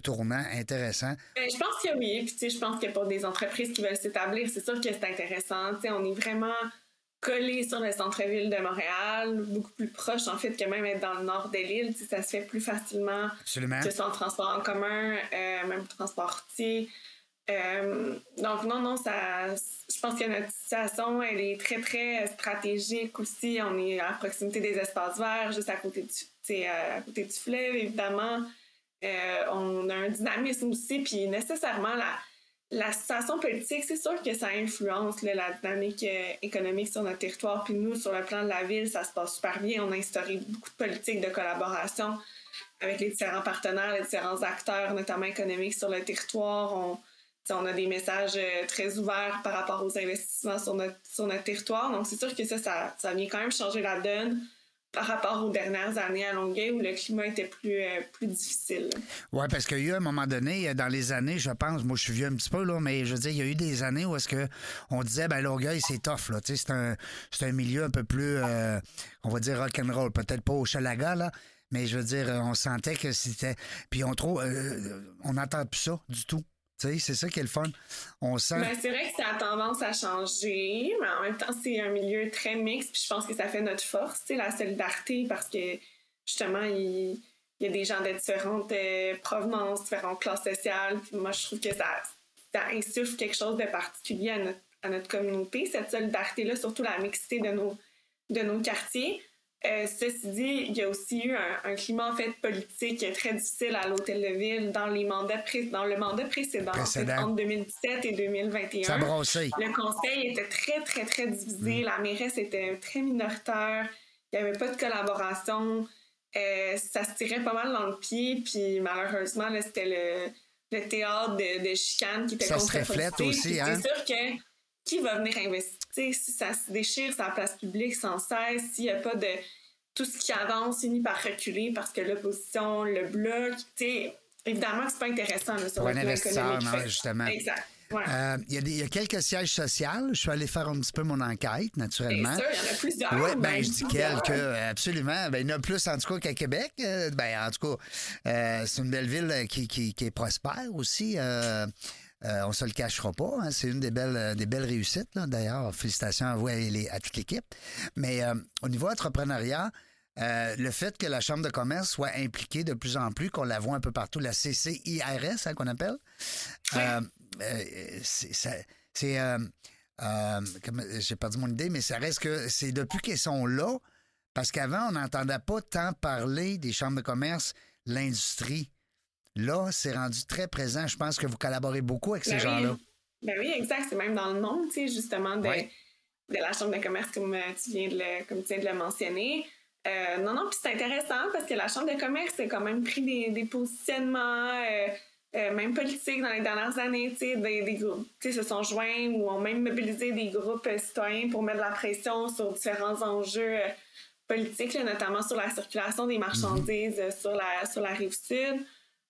tournant 0.03 0.43
intéressant. 0.53 1.13
Ben, 1.35 1.49
je 1.51 1.57
pense 1.57 1.81
que 1.83 1.97
oui. 1.97 2.23
Puis, 2.23 2.33
tu 2.33 2.37
sais, 2.37 2.49
je 2.49 2.59
pense 2.59 2.79
que 2.79 2.91
pour 2.91 3.07
des 3.07 3.25
entreprises 3.25 3.73
qui 3.73 3.81
veulent 3.81 3.97
s'établir, 3.97 4.47
c'est 4.53 4.63
sûr 4.63 4.75
que 4.75 4.83
c'est 4.83 5.03
intéressant. 5.03 5.73
Tu 5.75 5.81
sais, 5.81 5.89
on 5.89 6.05
est 6.05 6.13
vraiment 6.13 6.53
collé 7.21 7.67
sur 7.67 7.79
le 7.79 7.91
centre-ville 7.91 8.49
de 8.49 8.57
Montréal, 8.61 9.43
beaucoup 9.47 9.71
plus 9.71 9.89
proche 9.89 10.27
en 10.27 10.37
fait 10.37 10.51
que 10.51 10.65
même 10.69 10.85
être 10.85 11.01
dans 11.01 11.15
le 11.15 11.23
nord 11.23 11.49
de 11.49 11.57
l'île. 11.57 11.93
Ça 12.09 12.21
se 12.21 12.29
fait 12.29 12.41
plus 12.41 12.61
facilement 12.61 13.29
Absolument. 13.41 13.79
que 13.79 13.89
ce 13.89 13.95
soit 13.95 14.07
en 14.07 14.11
transport 14.11 14.55
en 14.57 14.61
commun, 14.61 15.15
euh, 15.33 15.67
même 15.67 15.85
transport 15.87 16.41
routier. 16.41 16.89
Euh, 17.49 18.15
donc 18.37 18.63
non, 18.63 18.79
non, 18.79 18.95
ça, 18.95 19.55
je 19.55 19.99
pense 19.99 20.19
que 20.19 20.25
notre 20.25 20.51
situation, 20.51 21.21
elle 21.23 21.39
est 21.39 21.59
très, 21.59 21.79
très 21.81 22.27
stratégique 22.27 23.19
aussi. 23.19 23.59
On 23.63 23.77
est 23.79 23.99
à 23.99 24.13
proximité 24.13 24.59
des 24.59 24.77
espaces 24.77 25.17
verts, 25.17 25.51
juste 25.51 25.69
à 25.69 25.75
côté 25.75 26.03
du, 26.03 26.63
côté 27.05 27.23
du 27.23 27.33
fleuve, 27.33 27.75
évidemment. 27.75 28.43
Euh, 29.03 29.43
on 29.51 29.89
a 29.89 29.95
un 29.95 30.09
dynamisme 30.09 30.69
aussi, 30.71 30.99
puis 30.99 31.27
nécessairement, 31.27 31.95
la, 31.95 32.17
la 32.71 32.91
situation 32.91 33.39
politique, 33.39 33.83
c'est 33.83 33.95
sûr 33.95 34.21
que 34.21 34.33
ça 34.33 34.49
influence 34.49 35.23
la 35.23 35.51
dynamique 35.53 36.03
euh, 36.03 36.33
économique 36.41 36.89
sur 36.89 37.01
notre 37.01 37.17
territoire. 37.17 37.63
Puis 37.63 37.73
nous, 37.73 37.95
sur 37.95 38.11
le 38.11 38.23
plan 38.23 38.43
de 38.43 38.49
la 38.49 38.63
ville, 38.63 38.87
ça 38.87 39.03
se 39.03 39.11
passe 39.11 39.35
super 39.35 39.59
bien. 39.59 39.83
On 39.83 39.91
a 39.91 39.95
instauré 39.95 40.37
beaucoup 40.37 40.69
de 40.69 40.85
politiques 40.85 41.21
de 41.21 41.29
collaboration 41.29 42.17
avec 42.81 42.99
les 42.99 43.09
différents 43.09 43.41
partenaires, 43.41 43.93
les 43.93 44.03
différents 44.03 44.41
acteurs, 44.43 44.93
notamment 44.93 45.25
économiques 45.25 45.73
sur 45.73 45.89
le 45.89 46.03
territoire. 46.03 46.77
On, 46.77 46.99
on 47.51 47.65
a 47.65 47.73
des 47.73 47.87
messages 47.87 48.35
euh, 48.35 48.65
très 48.67 48.97
ouverts 48.97 49.41
par 49.43 49.53
rapport 49.53 49.83
aux 49.83 49.97
investissements 49.97 50.59
sur 50.59 50.73
notre, 50.73 50.95
sur 51.03 51.27
notre 51.27 51.43
territoire. 51.43 51.91
Donc, 51.91 52.05
c'est 52.07 52.17
sûr 52.17 52.35
que 52.35 52.43
ça, 52.45 52.57
ça, 52.97 53.13
vient 53.13 53.27
quand 53.27 53.39
même 53.39 53.51
changer 53.51 53.81
la 53.81 53.99
donne. 53.99 54.39
par 54.91 55.05
rapport 55.05 55.45
aux 55.45 55.51
dernières 55.51 55.97
années 55.99 56.25
à 56.25 56.33
Longueuil 56.33 56.71
où 56.71 56.79
le 56.79 56.95
climat 56.95 57.27
était 57.27 57.45
plus, 57.45 57.75
euh, 57.75 58.01
plus 58.11 58.25
difficile. 58.25 58.89
Oui, 59.31 59.45
parce 59.49 59.67
qu'il 59.67 59.77
y 59.79 59.81
a 59.81 59.83
eu 59.83 59.93
un 59.93 59.99
moment 59.99 60.25
donné, 60.25 60.73
dans 60.73 60.87
les 60.87 61.11
années, 61.11 61.37
je 61.37 61.51
pense, 61.51 61.83
moi 61.83 61.95
je 61.95 62.03
suis 62.03 62.13
vieux 62.13 62.25
un 62.25 62.35
petit 62.35 62.49
peu, 62.49 62.63
là, 62.63 62.79
mais 62.79 63.05
je 63.05 63.13
veux 63.13 63.19
dire, 63.19 63.31
il 63.31 63.37
y 63.37 63.41
a 63.41 63.45
eu 63.45 63.55
des 63.55 63.83
années 63.83 64.05
où 64.05 64.15
est-ce 64.15 64.27
que 64.27 64.47
on 64.89 65.03
disait, 65.03 65.27
ben 65.27 65.41
Longueuil, 65.41 65.79
c'est 65.85 66.01
tough, 66.01 66.29
là. 66.29 66.39
C'est 66.43 66.71
un, 66.71 66.95
c'est 67.29 67.45
un 67.45 67.51
milieu 67.51 67.83
un 67.83 67.91
peu 67.91 68.03
plus, 68.03 68.37
euh, 68.37 68.79
on 69.23 69.29
va 69.29 69.39
dire 69.39 69.59
rock'n'roll, 69.59 70.11
peut-être 70.11 70.41
pas 70.41 70.53
au 70.53 70.65
Chalaga, 70.65 71.13
là. 71.13 71.31
Mais 71.71 71.85
je 71.85 71.97
veux 71.97 72.03
dire, 72.03 72.29
on 72.29 72.55
sentait 72.55 72.95
que 72.95 73.11
c'était. 73.11 73.55
Puis 73.89 74.03
on 74.03 74.13
trouve. 74.15 74.41
Euh, 74.41 75.01
on 75.23 75.33
n'entend 75.33 75.65
plus 75.65 75.81
ça 75.81 75.99
du 76.09 76.25
tout 76.25 76.43
c'est 76.79 77.13
ça 77.13 77.29
qui 77.29 77.39
est 77.39 77.43
le 77.43 77.49
fun. 77.49 77.63
On 78.21 78.37
sent. 78.37 78.59
Ben, 78.59 78.77
c'est 78.79 78.89
vrai 78.89 79.11
que 79.11 79.21
ça 79.21 79.29
a 79.29 79.35
tendance 79.35 79.81
à 79.81 79.93
changer, 79.93 80.95
mais 81.01 81.07
en 81.07 81.21
même 81.23 81.37
temps, 81.37 81.53
c'est 81.61 81.79
un 81.79 81.89
milieu 81.89 82.29
très 82.31 82.55
mixte. 82.55 82.91
Puis 82.93 83.03
je 83.03 83.13
pense 83.13 83.25
que 83.25 83.35
ça 83.35 83.47
fait 83.47 83.61
notre 83.61 83.83
force, 83.83 84.23
la 84.29 84.55
solidarité, 84.55 85.25
parce 85.27 85.47
que 85.47 85.77
justement, 86.25 86.63
il, 86.63 87.19
y 87.59 87.65
a 87.65 87.69
des 87.69 87.83
gens 87.83 88.01
de 88.01 88.11
différentes 88.11 88.71
euh, 88.71 89.15
provenances, 89.21 89.83
différentes 89.83 90.21
classes 90.21 90.43
sociales. 90.43 90.99
Moi, 91.11 91.31
je 91.31 91.45
trouve 91.45 91.59
que 91.59 91.73
ça, 91.75 92.01
ça 92.53 92.65
insuffle 92.71 93.15
quelque 93.17 93.35
chose 93.35 93.57
de 93.57 93.65
particulier 93.65 94.29
à 94.29 94.37
notre, 94.39 94.59
à 94.83 94.89
notre 94.89 95.07
communauté, 95.09 95.65
cette 95.65 95.91
solidarité-là, 95.91 96.55
surtout 96.55 96.83
la 96.83 96.97
mixité 96.99 97.39
de 97.39 97.49
nos, 97.49 97.77
de 98.29 98.41
nos 98.41 98.61
quartiers. 98.61 99.21
Euh, 99.65 99.87
ceci 99.87 100.27
dit, 100.29 100.65
il 100.69 100.77
y 100.77 100.83
a 100.83 100.87
aussi 100.87 101.19
eu 101.19 101.35
un, 101.35 101.75
climat 101.75 102.13
en 102.13 102.15
fait 102.15 102.31
politique 102.41 103.05
très 103.11 103.33
difficile 103.33 103.75
à 103.75 103.89
l'hôtel 103.89 104.21
de 104.21 104.37
ville 104.37 104.71
dans 104.71 104.87
les 104.87 105.03
mandats 105.03 105.43
dans 105.69 105.83
le 105.83 105.97
mandat 105.97 106.25
précédent, 106.25 106.71
entre 106.71 107.35
2017 107.35 108.05
et 108.05 108.11
2021. 108.13 108.83
Ça 108.83 108.97
Le 109.57 109.73
conseil 109.73 110.27
était 110.27 110.47
très 110.47 110.81
très 110.85 111.05
très 111.05 111.27
divisé, 111.27 111.81
mm. 111.81 111.83
la 111.83 111.97
mairesse 111.97 112.37
était 112.37 112.77
très 112.77 113.01
minoritaire, 113.01 113.89
il 114.31 114.39
n'y 114.39 114.47
avait 114.47 114.57
pas 114.57 114.69
de 114.69 114.77
collaboration, 114.77 115.85
euh, 116.37 116.77
ça 116.77 117.03
se 117.03 117.15
tirait 117.15 117.43
pas 117.43 117.53
mal 117.53 117.73
dans 117.73 117.87
le 117.87 117.99
pied, 117.99 118.41
puis 118.45 118.79
malheureusement 118.79 119.49
c'était 119.61 120.31
le, 120.71 120.87
théâtre 120.87 121.35
de, 121.35 121.69
de 121.69 121.75
chicane 121.75 122.27
qui 122.27 122.35
était 122.35 122.45
Ça 122.45 122.59
se 122.59 122.77
reflète 122.77 123.19
aussi, 123.19 123.59
hein? 123.59 123.75
C'est 123.75 123.89
sûr 123.89 124.05
que 124.05 124.39
qui 124.85 124.99
va 124.99 125.15
venir 125.15 125.37
investir? 125.37 125.77
Si 126.11 126.31
ça 126.31 126.53
se 126.53 126.71
déchire 126.71 127.13
la 127.17 127.31
place 127.31 127.55
publique 127.57 127.95
sans 127.95 128.19
cesse, 128.19 128.63
s'il 128.73 128.85
n'y 128.85 128.91
a 128.91 128.95
pas 128.95 129.15
de. 129.15 129.27
Tout 129.95 130.05
ce 130.05 130.17
qui 130.17 130.31
avance 130.31 130.79
finit 130.79 131.01
par 131.01 131.21
reculer 131.21 131.73
parce 131.75 131.91
que 131.91 131.99
l'opposition 131.99 132.85
le 132.85 133.09
bloque. 133.09 133.57
évidemment 134.45 134.85
que 134.85 134.91
c'est 134.91 134.99
pas 134.99 135.07
intéressant 135.07 135.55
là, 135.55 135.67
sur 135.67 135.85
investisseur, 135.85 136.61
non, 136.61 136.83
justement. 136.85 137.25
Exact. 137.25 137.67
Euh, 137.91 138.37
il 138.47 138.77
y, 138.77 138.83
a 138.83 138.87
quelques 138.87 139.21
sièges 139.21 139.51
sociaux. 139.51 139.87
Je 140.11 140.19
suis 140.19 140.29
allé 140.29 140.45
faire 140.45 140.69
un 140.69 140.79
petit 140.79 140.91
peu 140.91 141.01
mon 141.01 141.19
enquête, 141.21 141.75
naturellement. 141.75 142.35
Bien 142.35 142.37
sûr, 142.37 142.45
il 142.51 142.57
y 142.57 142.59
en 142.59 142.71
a 142.71 142.77
plusieurs. 142.77 143.13
Oui, 143.13 143.29
ben, 143.39 143.63
je 143.63 143.69
dis 143.69 143.83
quelques, 143.85 144.29
absolument. 144.69 145.29
Ben, 145.31 145.39
il 145.39 145.49
y 145.49 145.53
en 145.53 145.57
a 145.57 145.59
plus, 145.59 145.87
en 145.87 145.97
tout 145.97 146.13
cas, 146.13 146.19
qu'à 146.19 146.33
Québec. 146.35 146.71
Euh, 146.81 147.09
ben, 147.11 147.47
en 147.47 147.49
tout 147.49 147.75
cas, 147.75 147.83
euh, 148.27 148.63
c'est 148.67 148.81
une 148.83 148.91
belle 148.91 149.07
ville 149.07 149.47
qui, 149.49 149.67
qui, 149.67 149.93
qui 149.93 150.05
est 150.05 150.11
prospère 150.11 150.73
aussi. 150.73 151.15
Euh, 151.17 151.65
on 152.23 152.51
se 152.51 152.65
le 152.65 152.71
cachera 152.71 153.11
pas. 153.13 153.31
Hein. 153.41 153.51
c'est 153.51 153.69
une 153.69 153.79
des 153.79 153.91
belles, 153.91 154.17
euh, 154.17 154.35
des 154.35 154.45
belles 154.45 154.65
réussites. 154.65 155.09
D'ailleurs, 155.15 155.73
félicitations 155.73 156.27
à 156.27 156.35
vous 156.35 156.49
et 156.49 156.89
à 156.89 156.99
toute 156.99 157.15
l'équipe. 157.15 157.45
Mais 157.95 158.23
euh, 158.23 158.35
au 158.61 158.69
niveau 158.69 158.89
entrepreneuriat, 158.89 159.71
le 160.17 160.71
fait 160.71 160.97
que 160.97 161.05
la 161.07 161.21
Chambre 161.21 161.43
de 161.45 161.49
commerce 161.49 161.91
soit 161.91 162.11
impliquée 162.17 162.65
de 162.65 162.73
plus 162.73 162.97
en 162.97 163.11
plus, 163.11 163.29
qu'on 163.29 163.45
la 163.45 163.59
voit 163.59 163.77
un 163.77 163.79
peu 163.79 163.91
partout, 163.91 164.19
la 164.19 164.31
CCIRS, 164.31 165.45
hein, 165.47 165.53
qu'on 165.53 165.67
appelle, 165.67 165.97
c'est. 168.03 168.65
J'ai 170.99 171.15
perdu 171.15 171.37
mon 171.37 171.47
idée, 171.47 171.69
mais 171.69 171.79
ça 171.81 171.97
reste 171.99 172.19
que 172.19 172.49
c'est 172.49 172.73
depuis 172.73 172.99
qu'elles 172.99 173.17
sont 173.17 173.45
là, 173.45 173.77
parce 174.33 174.51
qu'avant, 174.51 174.89
on 174.89 174.91
n'entendait 174.91 175.39
pas 175.39 175.61
tant 175.61 175.93
parler 175.93 176.57
des 176.57 176.73
chambres 176.73 176.97
de 176.97 177.01
commerce, 177.01 177.53
l'industrie. 177.85 178.69
Là, 179.39 179.69
c'est 179.71 179.93
rendu 179.93 180.25
très 180.25 180.47
présent. 180.47 180.85
Je 180.87 180.97
pense 180.97 181.17
que 181.17 181.27
vous 181.27 181.37
collaborez 181.37 181.81
beaucoup 181.81 182.13
avec 182.13 182.25
ces 182.25 182.31
ben 182.31 182.39
gens-là. 182.39 182.77
Ben 183.21 183.35
oui, 183.39 183.51
exact. 183.55 183.85
C'est 183.89 183.95
même 183.95 184.15
dans 184.15 184.33
le 184.33 184.39
nom, 184.39 184.65
tu 184.67 184.87
sais, 184.87 184.87
justement, 184.87 185.37
de, 185.37 185.47
de, 185.47 186.37
la 186.37 186.51
Chambre 186.51 186.75
de 186.75 186.81
commerce, 186.81 187.11
comme 187.11 187.33
euh, 187.33 187.41
tu 187.61 187.71
viens 187.71 187.87
de 187.87 187.97
le, 187.97 188.25
comme 188.25 188.41
tu 188.43 188.53
viens 188.53 188.63
de 188.63 188.65
le 188.65 188.73
mentionner. 188.73 189.45
Euh, 189.87 190.17
non, 190.17 190.33
non, 190.33 190.49
puis 190.49 190.59
c'est 190.61 190.73
intéressant 190.73 191.31
parce 191.31 191.45
que 191.45 191.53
la 191.53 191.67
Chambre 191.67 191.93
de 191.93 191.99
commerce 191.99 192.39
a 192.39 192.45
quand 192.45 192.59
même 192.59 192.83
pris 192.83 193.01
des, 193.01 193.31
des 193.31 193.45
positionnements, 193.45 194.51
euh, 195.35 195.53
même 195.53 195.73
politiques 195.73 196.21
dans 196.21 196.31
les 196.31 196.41
dernières 196.41 196.77
années, 196.77 197.11
tu 197.11 197.17
sais, 197.17 197.35
des, 197.37 197.61
des 197.61 197.75
groupes, 197.75 198.07
tu 198.19 198.31
sais, 198.31 198.41
se 198.41 198.47
sont 198.47 198.63
joints 198.63 199.07
ou 199.13 199.29
ont 199.29 199.39
même 199.39 199.61
mobilisé 199.61 200.11
des 200.11 200.27
groupes 200.27 200.67
citoyens 200.77 201.29
pour 201.29 201.43
mettre 201.43 201.59
de 201.59 201.63
la 201.63 201.71
pression 201.71 202.27
sur 202.27 202.51
différents 202.51 203.01
enjeux 203.01 203.57
politiques, 204.27 204.77
notamment 204.83 205.21
sur 205.21 205.37
la 205.37 205.49
circulation 205.49 206.07
des 206.07 206.17
marchandises 206.17 207.01
sur, 207.19 207.31
la, 207.31 207.65
sur 207.65 207.81
la 207.81 207.93
rive 207.93 208.13
sud. 208.13 208.65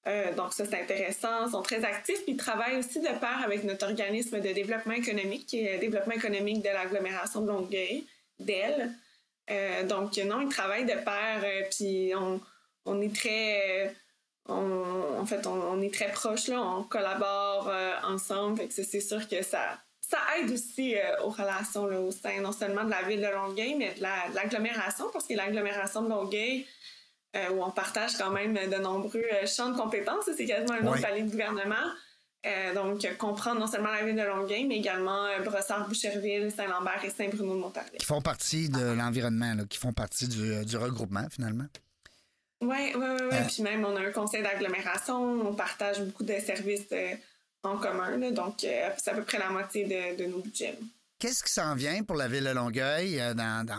Euh, 0.09 0.33
donc 0.33 0.53
ça, 0.53 0.65
c'est 0.65 0.81
intéressant. 0.81 1.45
Ils 1.45 1.51
sont 1.51 1.61
très 1.61 1.83
actifs. 1.85 2.23
Puis 2.23 2.33
ils 2.33 2.37
travaillent 2.37 2.77
aussi 2.77 2.99
de 2.99 3.07
pair 3.19 3.41
avec 3.43 3.63
notre 3.63 3.85
organisme 3.85 4.39
de 4.39 4.49
développement 4.51 4.93
économique, 4.93 5.45
qui 5.45 5.63
est 5.63 5.73
le 5.73 5.79
développement 5.79 6.15
économique 6.15 6.63
de 6.63 6.69
l'agglomération 6.69 7.41
de 7.41 7.47
Longueuil, 7.47 8.07
d'elle. 8.39 8.91
Euh, 9.51 9.83
donc 9.83 10.17
non, 10.17 10.41
ils 10.41 10.49
travaillent 10.49 10.85
de 10.85 10.93
pair. 10.93 11.41
Euh, 11.43 11.63
puis 11.69 12.13
on, 12.15 12.41
on, 12.85 13.01
est 13.01 13.15
très... 13.15 13.95
en 14.47 15.25
fait, 15.25 15.45
on, 15.45 15.81
est 15.81 15.93
très 15.93 16.11
proches, 16.11 16.47
là. 16.47 16.59
On 16.61 16.83
collabore 16.83 17.71
ensemble. 18.03 18.63
c'est 18.69 19.01
sûr 19.01 19.27
que 19.27 19.43
ça, 19.43 19.77
ça 20.01 20.17
aide 20.37 20.49
aussi 20.51 20.95
aux 21.23 21.29
relations 21.29 21.85
là, 21.85 21.99
au 21.99 22.11
sein 22.11 22.41
non 22.41 22.51
seulement 22.51 22.83
de 22.83 22.89
la 22.89 23.03
ville 23.03 23.21
de 23.21 23.27
Longueuil, 23.27 23.75
mais 23.75 23.93
de 23.93 24.01
l'agglomération, 24.01 25.05
parce 25.13 25.27
que 25.27 25.35
l'agglomération 25.35 26.01
de 26.01 26.09
Longueuil 26.09 26.65
euh, 27.35 27.51
où 27.51 27.63
on 27.63 27.69
partage 27.69 28.17
quand 28.17 28.31
même 28.31 28.55
de 28.55 28.77
nombreux 28.77 29.23
euh, 29.33 29.45
champs 29.45 29.69
de 29.69 29.77
compétences. 29.77 30.25
C'est 30.35 30.45
quasiment 30.45 30.79
un 30.81 30.87
autre 30.87 31.01
palier 31.01 31.21
de 31.21 31.29
gouvernement. 31.29 31.75
Euh, 32.45 32.73
donc, 32.73 33.05
comprendre 33.17 33.59
non 33.59 33.67
seulement 33.67 33.91
la 33.91 34.03
ville 34.03 34.15
de 34.15 34.23
Longueuil, 34.23 34.65
mais 34.65 34.77
également 34.77 35.27
Brossard, 35.43 35.87
Boucherville, 35.87 36.51
Saint-Lambert 36.51 37.03
et 37.03 37.09
Saint-Bruno-de-Montarville. 37.11 37.99
Qui 37.99 38.05
font 38.05 38.21
partie 38.21 38.69
de 38.69 38.93
l'environnement, 38.93 39.55
qui 39.69 39.77
font 39.77 39.93
partie 39.93 40.27
du, 40.27 40.77
regroupement, 40.77 41.27
finalement. 41.29 41.65
Oui, 42.61 42.93
oui, 42.95 43.07
oui. 43.31 43.37
Puis 43.47 43.61
même, 43.61 43.85
on 43.85 43.95
a 43.95 44.01
un 44.01 44.11
conseil 44.11 44.41
d'agglomération, 44.41 45.21
on 45.21 45.53
partage 45.53 46.01
beaucoup 46.01 46.23
de 46.23 46.33
services 46.39 46.87
en 47.61 47.77
commun. 47.77 48.17
donc, 48.31 48.55
c'est 48.61 49.11
à 49.11 49.13
peu 49.13 49.23
près 49.23 49.37
la 49.37 49.49
moitié 49.49 49.85
de, 49.85 50.17
de 50.17 50.25
nos 50.25 50.39
budgets. 50.39 50.79
Qu'est-ce 51.19 51.43
qui 51.43 51.51
s'en 51.51 51.75
vient 51.75 52.01
pour 52.03 52.15
la 52.15 52.29
ville 52.29 52.45
de 52.45 52.51
Longueuil 52.51 53.19
euh, 53.19 53.33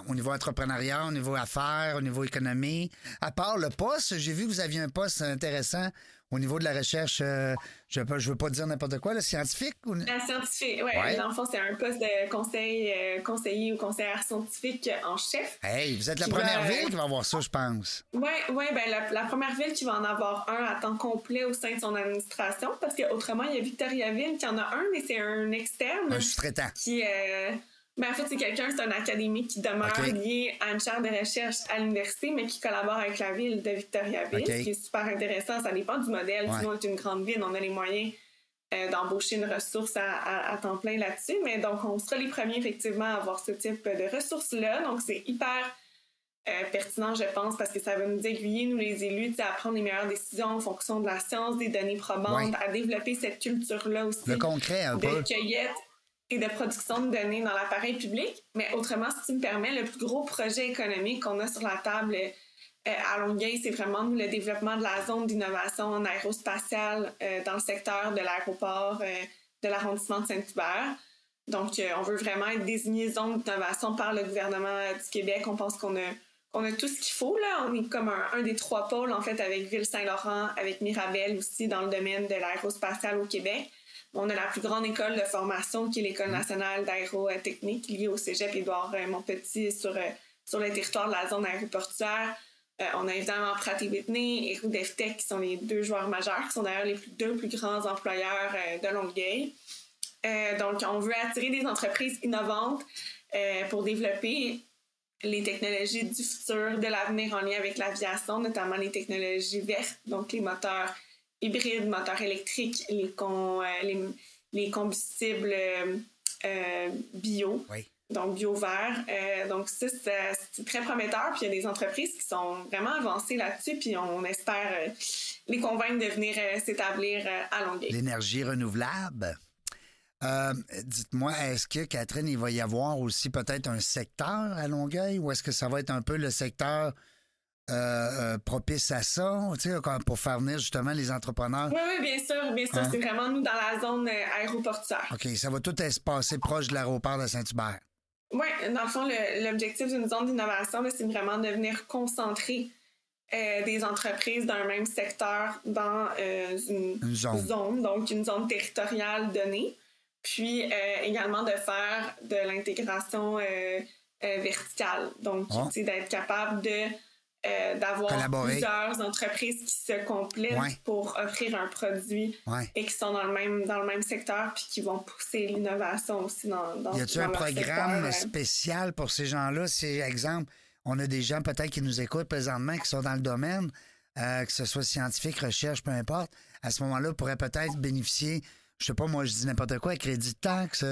au 0.09 0.15
niveau 0.15 0.31
entrepreneuriat, 0.31 1.07
au 1.07 1.11
niveau 1.11 1.35
affaires, 1.35 1.95
au 1.97 2.03
niveau 2.03 2.23
économie? 2.23 2.91
À 3.23 3.31
part 3.31 3.57
le 3.57 3.71
poste, 3.71 4.19
j'ai 4.19 4.35
vu 4.35 4.43
que 4.43 4.49
vous 4.49 4.61
aviez 4.61 4.81
un 4.81 4.91
poste 4.91 5.23
intéressant 5.23 5.89
au 6.31 6.39
niveau 6.39 6.59
de 6.59 6.65
la 6.65 6.73
recherche, 6.73 7.21
euh, 7.23 7.55
je 7.89 8.01
ne 8.01 8.21
veux 8.21 8.37
pas 8.37 8.51
dire 8.51 8.67
n'importe 8.67 8.99
quoi, 8.99 9.15
le 9.15 9.21
scientifique? 9.21 9.75
Ou... 9.87 9.95
La 9.95 10.21
scientifique, 10.21 10.81
oui. 10.85 10.91
Ouais. 10.97 11.17
Dans 11.17 11.29
le 11.29 11.35
fond, 11.35 11.45
c'est 11.51 11.59
un 11.59 11.75
poste 11.75 11.99
de 12.01 12.31
conseil, 12.31 12.93
euh, 12.93 13.21
conseiller 13.23 13.73
ou 13.73 13.77
conseillère 13.77 14.23
scientifique 14.23 14.89
en 15.05 15.17
chef. 15.17 15.59
Hey, 15.63 15.97
vous 15.97 16.09
êtes 16.09 16.21
la 16.21 16.29
première 16.29 16.63
ville 16.63 16.89
qui 16.89 16.97
va 16.97 17.03
avoir 17.03 17.25
ça, 17.25 17.41
je 17.41 17.49
pense. 17.49 18.05
Oui, 18.13 18.29
ouais, 18.53 18.69
ben, 18.73 19.11
la, 19.11 19.25
première 19.25 19.55
ville 19.57 19.73
qui 19.73 19.85
va 19.85 19.99
en 19.99 20.05
avoir 20.05 20.49
un 20.49 20.65
à 20.65 20.81
temps 20.81 20.97
complet 20.97 21.45
au 21.45 21.53
sein 21.53 21.75
de 21.75 21.81
son 21.81 21.95
administration, 21.95 22.71
parce 22.81 22.95
qu'autrement, 22.95 23.45
il 23.45 23.57
y 23.57 23.59
a 23.59 23.63
Victoriaville 23.63 24.39
qui 24.39 24.47
en 24.47 24.57
a 24.57 24.63
un, 24.63 24.85
mais 24.93 25.03
c'est 25.07 25.19
un 25.19 25.51
externe. 25.51 26.13
Un 26.13 26.21
sous-traitant. 26.21 26.69
Qui, 26.77 27.03
euh, 27.03 27.51
ben, 28.01 28.13
en 28.13 28.15
fait, 28.15 28.25
c'est 28.29 28.37
quelqu'un, 28.37 28.69
c'est 28.75 28.81
un 28.81 28.91
académique 28.91 29.49
qui 29.49 29.61
demeure 29.61 29.93
lié 30.01 30.55
à 30.61 30.73
une 30.73 30.81
chaire 30.81 31.03
de 31.03 31.09
recherche 31.09 31.57
à 31.69 31.81
l'université, 31.81 32.31
mais 32.31 32.47
qui 32.47 32.59
collabore 32.59 32.95
avec 32.95 33.19
la 33.19 33.33
ville 33.33 33.63
de 33.63 33.71
Victoriaville, 33.73 34.47
ce 34.47 34.63
qui 34.63 34.71
est 34.71 34.85
super 34.85 35.05
intéressant. 35.05 35.63
Ça 35.63 35.71
dépend 35.71 35.99
du 35.99 36.09
modèle. 36.09 36.49
Sinon, 36.59 36.71
on 36.71 36.75
est 36.75 36.85
une 36.85 36.97
grande 36.97 37.27
ville, 37.27 37.43
on 37.43 37.53
a 37.53 37.61
les 37.61 37.69
moyens 37.69 38.13
euh, 38.73 38.91
d'embaucher 38.91 39.37
une 39.37 39.45
ressource 39.45 39.93
à, 39.97 40.59
temps 40.63 40.79
plein 40.79 40.97
là-dessus. 40.97 41.37
Mais 41.45 41.59
donc, 41.59 41.85
on 41.85 41.99
sera 41.99 42.17
les 42.17 42.29
premiers, 42.29 42.57
effectivement, 42.57 43.05
à 43.05 43.17
avoir 43.17 43.39
ce 43.39 43.53
type 43.53 43.87
de 43.87 44.17
ressources-là. 44.17 44.83
Donc, 44.85 45.03
c'est 45.07 45.23
hyper 45.27 45.77
euh, 46.49 46.53
pertinent, 46.73 47.15
je 47.15 47.25
pense, 47.35 47.59
parce 47.59 47.71
que 47.71 47.81
ça 47.81 47.97
va 47.97 48.07
nous 48.07 48.27
aiguiller, 48.27 48.65
nous 48.65 48.79
les 48.79 49.05
élus, 49.05 49.35
à 49.41 49.53
prendre 49.59 49.75
les 49.75 49.83
meilleures 49.83 50.09
décisions 50.09 50.47
en 50.47 50.61
fonction 50.61 51.01
de 51.01 51.07
la 51.07 51.21
science, 51.21 51.59
des 51.59 51.69
données 51.69 51.97
probantes, 51.97 52.55
à 52.65 52.73
développer 52.73 53.15
cette 53.15 53.41
culture-là 53.41 54.07
aussi. 54.07 54.23
Le 54.25 54.39
concret, 54.39 54.85
un 54.85 54.97
peu. 54.97 55.17
De 55.17 55.21
cueillette 55.21 55.69
et 56.31 56.39
de 56.39 56.47
production 56.47 57.01
de 57.01 57.11
données 57.11 57.43
dans 57.43 57.53
l'appareil 57.53 57.95
public. 57.95 58.45
Mais 58.55 58.73
autrement, 58.73 59.09
si 59.11 59.27
tu 59.27 59.33
me 59.35 59.41
permets, 59.41 59.73
le 59.73 59.85
plus 59.85 59.99
gros 59.99 60.25
projet 60.25 60.69
économique 60.69 61.25
qu'on 61.25 61.41
a 61.41 61.49
sur 61.49 61.63
la 61.63 61.77
table 61.83 62.15
euh, 62.15 62.93
à 63.15 63.19
Longueuil, 63.19 63.59
c'est 63.63 63.71
vraiment 63.71 64.05
le 64.05 64.29
développement 64.29 64.77
de 64.77 64.83
la 64.83 65.05
zone 65.05 65.27
d'innovation 65.27 65.87
en 65.87 66.05
aérospatiale 66.05 67.13
euh, 67.23 67.43
dans 67.45 67.55
le 67.55 67.61
secteur 67.61 68.13
de 68.13 68.21
l'aéroport 68.21 69.01
euh, 69.03 69.25
de 69.63 69.69
l'arrondissement 69.69 70.21
de 70.21 70.27
Saint-Hubert. 70.27 70.97
Donc, 71.49 71.83
on 71.99 72.03
veut 72.03 72.17
vraiment 72.17 72.47
être 72.47 72.65
désigné 72.65 73.11
zone 73.11 73.41
d'innovation 73.41 73.97
par 73.97 74.15
le 74.15 74.23
gouvernement 74.23 74.93
du 74.93 75.11
Québec. 75.11 75.49
On 75.49 75.57
pense 75.57 75.77
qu'on 75.77 75.97
a, 75.97 76.09
on 76.53 76.63
a 76.63 76.71
tout 76.71 76.87
ce 76.87 77.01
qu'il 77.01 77.13
faut. 77.13 77.37
Là. 77.37 77.67
On 77.67 77.75
est 77.75 77.89
comme 77.89 78.09
un, 78.09 78.43
des 78.43 78.55
trois 78.55 78.87
pôles, 78.87 79.13
en 79.13 79.21
fait, 79.21 79.41
avec 79.41 79.69
Ville-Saint-Laurent, 79.69 80.51
avec 80.57 80.81
Mirabel 80.81 81.37
aussi, 81.37 81.67
dans 81.67 81.83
le 81.83 81.89
domaine 81.89 82.29
de 82.29 82.35
l'aérospatiale 82.35 83.19
au 83.19 83.27
Québec. 83.27 83.69
On 84.15 84.29
a 84.29 84.35
la 84.35 84.47
plus 84.47 84.61
grande 84.61 84.85
école 84.87 85.15
de 85.15 85.21
formation 85.21 85.89
qui 85.89 86.01
est 86.01 86.03
l'École 86.03 86.31
nationale 86.31 86.85
d'aérotechnique 86.85 87.89
liée 87.89 88.09
au 88.09 88.17
cégep 88.17 88.55
Édouard 88.55 88.95
Montpetit 89.09 89.71
sur, 89.73 89.97
euh, 89.97 90.11
sur 90.45 90.59
le 90.59 90.69
territoire 90.69 91.07
de 91.07 91.13
la 91.13 91.29
zone 91.29 91.47
aéroportuaire. 91.47 92.37
Euh, 92.81 92.85
on 92.95 93.09
a 93.09 93.15
évidemment 93.15 93.53
Pratt 93.55 93.81
Whitney 93.81 94.53
et 94.53 94.59
Roudeftek 94.59 95.19
qui 95.19 95.27
sont 95.27 95.39
les 95.39 95.57
deux 95.57 95.83
joueurs 95.83 96.09
majeurs, 96.09 96.47
qui 96.47 96.53
sont 96.53 96.63
d'ailleurs 96.63 96.87
les 96.87 96.99
deux 97.19 97.37
plus 97.37 97.49
grands 97.49 97.85
employeurs 97.85 98.55
euh, 98.55 98.79
de 98.79 98.95
Longueuil. 98.95 99.55
Euh, 100.25 100.59
donc, 100.59 100.83
on 100.89 100.99
veut 100.99 101.13
attirer 101.23 101.51
des 101.51 101.67
entreprises 101.67 102.19
innovantes 102.23 102.83
pour 103.71 103.85
développer 103.85 104.59
les 105.23 105.45
technologies 105.45 106.05
du 106.05 106.23
futur, 106.25 106.79
de 106.79 106.87
l'avenir 106.89 107.33
en 107.35 107.41
lien 107.43 107.57
avec 107.59 107.79
l'aviation, 107.79 108.41
notamment 108.41 108.75
les 108.75 108.91
technologies 108.91 109.61
vertes, 109.61 110.01
donc 110.05 110.33
les 110.33 110.41
moteurs 110.41 110.93
hybrides, 111.43 111.89
moteurs 111.89 112.21
électriques, 112.21 112.85
les, 112.89 113.15
les, 114.53 114.71
combustibles 114.71 115.55
bio. 117.15 117.65
Oui 117.71 117.87
donc 118.11 118.35
bio 118.35 118.55
vert. 118.55 119.05
Euh, 119.09 119.49
donc 119.49 119.69
ça, 119.69 119.87
c'est 120.53 120.65
très 120.65 120.81
prometteur. 120.83 121.31
Puis 121.33 121.43
il 121.43 121.49
y 121.49 121.59
a 121.59 121.61
des 121.61 121.67
entreprises 121.67 122.13
qui 122.13 122.27
sont 122.27 122.65
vraiment 122.65 122.93
avancées 122.93 123.37
là-dessus. 123.37 123.79
Puis 123.79 123.97
on 123.97 124.25
espère 124.25 124.71
euh, 124.73 124.89
les 125.49 125.61
convaincre 125.61 125.99
de 125.99 126.13
venir 126.13 126.35
euh, 126.39 126.61
s'établir 126.61 127.27
à 127.51 127.65
Longueuil. 127.65 127.91
L'énergie 127.91 128.45
renouvelable. 128.45 129.39
Dites-moi, 130.85 131.33
est-ce 131.47 131.67
que, 131.67 131.85
Catherine, 131.85 132.29
il 132.29 132.37
va 132.37 132.51
y 132.51 132.61
avoir 132.61 132.99
aussi 132.99 133.31
peut-être 133.31 133.69
un 133.69 133.81
secteur 133.81 134.29
à 134.29 134.69
Longueuil 134.69 135.19
ou 135.19 135.33
est-ce 135.33 135.43
que 135.43 135.53
ça 135.53 135.69
va 135.69 135.81
être 135.81 135.91
un 135.91 136.03
peu 136.03 136.17
le 136.17 136.31
secteur 136.31 136.93
propice 138.45 138.91
à 138.91 139.03
ça, 139.03 139.41
pour 140.07 140.19
faire 140.19 140.41
venir 140.41 140.59
justement 140.59 140.93
les 140.93 141.11
entrepreneurs? 141.11 141.71
Oui, 141.73 141.81
oui, 141.89 142.03
bien 142.03 142.19
sûr, 142.19 142.53
bien 142.53 142.67
sûr. 142.67 142.79
Hein? 142.79 142.89
C'est 142.91 142.99
vraiment 142.99 143.29
nous 143.29 143.43
dans 143.43 143.51
la 143.53 143.81
zone 143.81 144.09
aéroportuaire. 144.09 145.09
OK, 145.13 145.27
ça 145.37 145.51
va 145.51 145.61
tout 145.61 145.75
se 145.77 146.01
passer 146.01 146.39
proche 146.39 146.69
de 146.69 146.75
l'aéroport 146.75 147.19
de 147.19 147.27
Saint-Hubert. 147.27 147.81
Oui, 148.33 148.47
dans 148.73 148.83
le 148.83 148.89
fond, 148.89 149.09
l'objectif 149.41 149.89
d'une 149.89 150.09
zone 150.09 150.27
d'innovation, 150.27 150.85
c'est 150.97 151.05
vraiment 151.05 151.39
de 151.39 151.49
venir 151.49 151.87
concentrer 151.89 152.71
euh, 153.33 153.63
des 153.63 153.85
entreprises 153.85 154.45
d'un 154.45 154.65
même 154.65 154.87
secteur 154.87 155.61
dans 155.65 156.09
euh, 156.19 156.59
une, 156.69 157.15
zone. 157.15 157.83
donc 157.83 158.11
une 158.11 158.25
zone 158.25 158.49
territoriale 158.49 159.33
donnée. 159.33 159.77
Puis 160.23 160.65
euh, 160.65 161.03
également 161.05 161.45
de 161.45 161.51
faire 161.51 162.17
de 162.23 162.37
l'intégration 162.47 163.39
verticale. 164.21 165.11
Donc, 165.23 165.47
ah. 165.53 165.69
d'être 165.75 166.09
capable 166.09 166.61
de 166.61 166.89
euh, 167.47 167.79
d'avoir 167.79 168.45
plusieurs 168.45 169.01
entreprises 169.01 169.65
qui 169.65 169.75
se 169.75 170.05
complètent 170.05 170.83
pour 170.85 171.17
offrir 171.19 171.59
un 171.59 171.69
produit 171.69 172.37
et 172.75 172.85
qui 172.85 172.93
sont 172.93 173.15
dans 173.15 173.25
le 173.25 173.33
même 173.33 173.65
dans 173.65 173.79
le 173.81 173.87
même 173.87 174.03
secteur 174.03 174.53
puis 174.55 174.67
qui 174.69 174.83
vont 174.83 174.99
pousser 174.99 175.47
l'innovation 175.47 176.21
aussi 176.25 176.49
dans, 176.49 176.77
dans 176.77 176.93
Y 176.93 177.01
a-t-il 177.01 177.21
un 177.23 177.31
programme 177.31 178.05
euh? 178.05 178.13
spécial 178.13 178.93
pour 178.93 179.11
ces 179.11 179.25
gens-là? 179.25 179.69
C'est 179.69 180.01
exemple, 180.01 180.53
on 180.85 180.99
a 180.99 181.07
des 181.07 181.23
gens 181.23 181.41
peut-être 181.41 181.71
qui 181.71 181.81
nous 181.81 182.03
écoutent 182.03 182.29
présentement 182.29 182.77
qui 182.77 182.87
sont 182.87 183.01
dans 183.01 183.15
le 183.15 183.23
domaine, 183.23 183.71
euh, 184.19 184.45
que 184.45 184.53
ce 184.53 184.67
soit 184.67 184.83
scientifique, 184.83 185.39
recherche, 185.39 185.83
peu 185.83 185.93
importe. 185.93 186.31
À 186.63 186.71
ce 186.71 186.83
moment-là, 186.83 187.15
pourraient 187.15 187.37
peut-être 187.37 187.77
bénéficier, 187.79 188.43
je 188.77 188.85
sais 188.85 188.95
pas, 188.95 189.07
moi 189.07 189.25
je 189.25 189.33
dis 189.33 189.47
n'importe 189.47 189.79
quoi, 189.79 189.97
crédit 189.97 190.35
de 190.35 190.39
taxe 190.39 190.85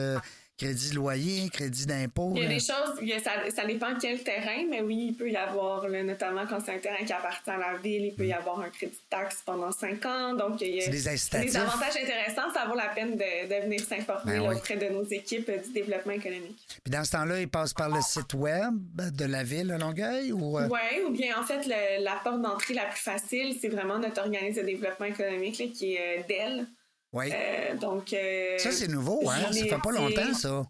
Crédit 0.58 0.90
de 0.90 0.96
loyer, 0.96 1.48
crédit 1.50 1.86
d'impôt. 1.86 2.32
Il 2.34 2.42
y 2.42 2.46
a 2.46 2.48
des 2.48 2.58
choses, 2.58 3.22
ça, 3.22 3.30
ça, 3.54 3.64
dépend 3.64 3.94
quel 4.00 4.24
terrain, 4.24 4.64
mais 4.68 4.80
oui, 4.80 5.10
il 5.10 5.14
peut 5.14 5.30
y 5.30 5.36
avoir, 5.36 5.88
notamment 5.88 6.46
quand 6.48 6.58
c'est 6.64 6.74
un 6.74 6.78
terrain 6.78 7.04
qui 7.04 7.12
appartient 7.12 7.48
à 7.48 7.58
la 7.58 7.78
ville, 7.78 8.06
il 8.06 8.14
peut 8.14 8.26
y 8.26 8.32
mm. 8.32 8.38
avoir 8.38 8.60
un 8.60 8.68
crédit 8.68 8.92
de 8.92 9.08
taxe 9.08 9.42
pendant 9.46 9.70
cinq 9.70 10.04
ans. 10.04 10.34
Donc, 10.34 10.60
il 10.60 10.74
y 10.74 10.82
a 10.82 10.88
des, 10.88 11.00
des, 11.00 11.56
avantages 11.56 11.96
intéressants. 12.02 12.52
Ça 12.52 12.66
vaut 12.68 12.74
la 12.74 12.88
peine 12.88 13.16
de, 13.16 13.62
venir 13.62 13.80
s'informer 13.80 14.38
ben 14.40 14.52
auprès 14.52 14.76
de 14.76 14.88
nos 14.88 15.04
équipes 15.04 15.48
du 15.64 15.72
développement 15.72 16.14
économique. 16.14 16.58
Puis 16.82 16.90
dans 16.90 17.04
ce 17.04 17.12
temps-là, 17.12 17.40
il 17.40 17.48
passe 17.48 17.72
par 17.72 17.88
le 17.88 18.00
site 18.00 18.34
web 18.34 18.74
de 18.96 19.24
la 19.26 19.44
ville 19.44 19.68
de 19.68 19.74
Longueuil? 19.74 20.32
Ou... 20.32 20.58
Euh? 20.58 20.68
Oui, 20.68 21.04
ou 21.06 21.10
bien 21.10 21.38
en 21.38 21.44
fait, 21.44 21.66
la 22.00 22.16
porte 22.24 22.42
d'entrée 22.42 22.74
la 22.74 22.86
plus 22.86 23.00
facile, 23.00 23.56
c'est 23.60 23.68
vraiment 23.68 23.98
notre 23.98 24.20
organisme 24.22 24.62
de 24.62 24.66
développement 24.66 25.06
économique 25.06 25.72
qui 25.72 25.94
est 25.94 26.18
euh, 26.18 26.22
DEL. 26.28 26.66
Oui. 27.12 27.30
Euh, 27.32 27.74
donc. 27.76 28.12
Euh, 28.12 28.58
ça, 28.58 28.70
c'est 28.70 28.88
nouveau, 28.88 29.28
hein? 29.28 29.52
Ça 29.52 29.64
fait 29.64 29.82
pas 29.82 29.90
longtemps, 29.90 30.34
ça. 30.34 30.62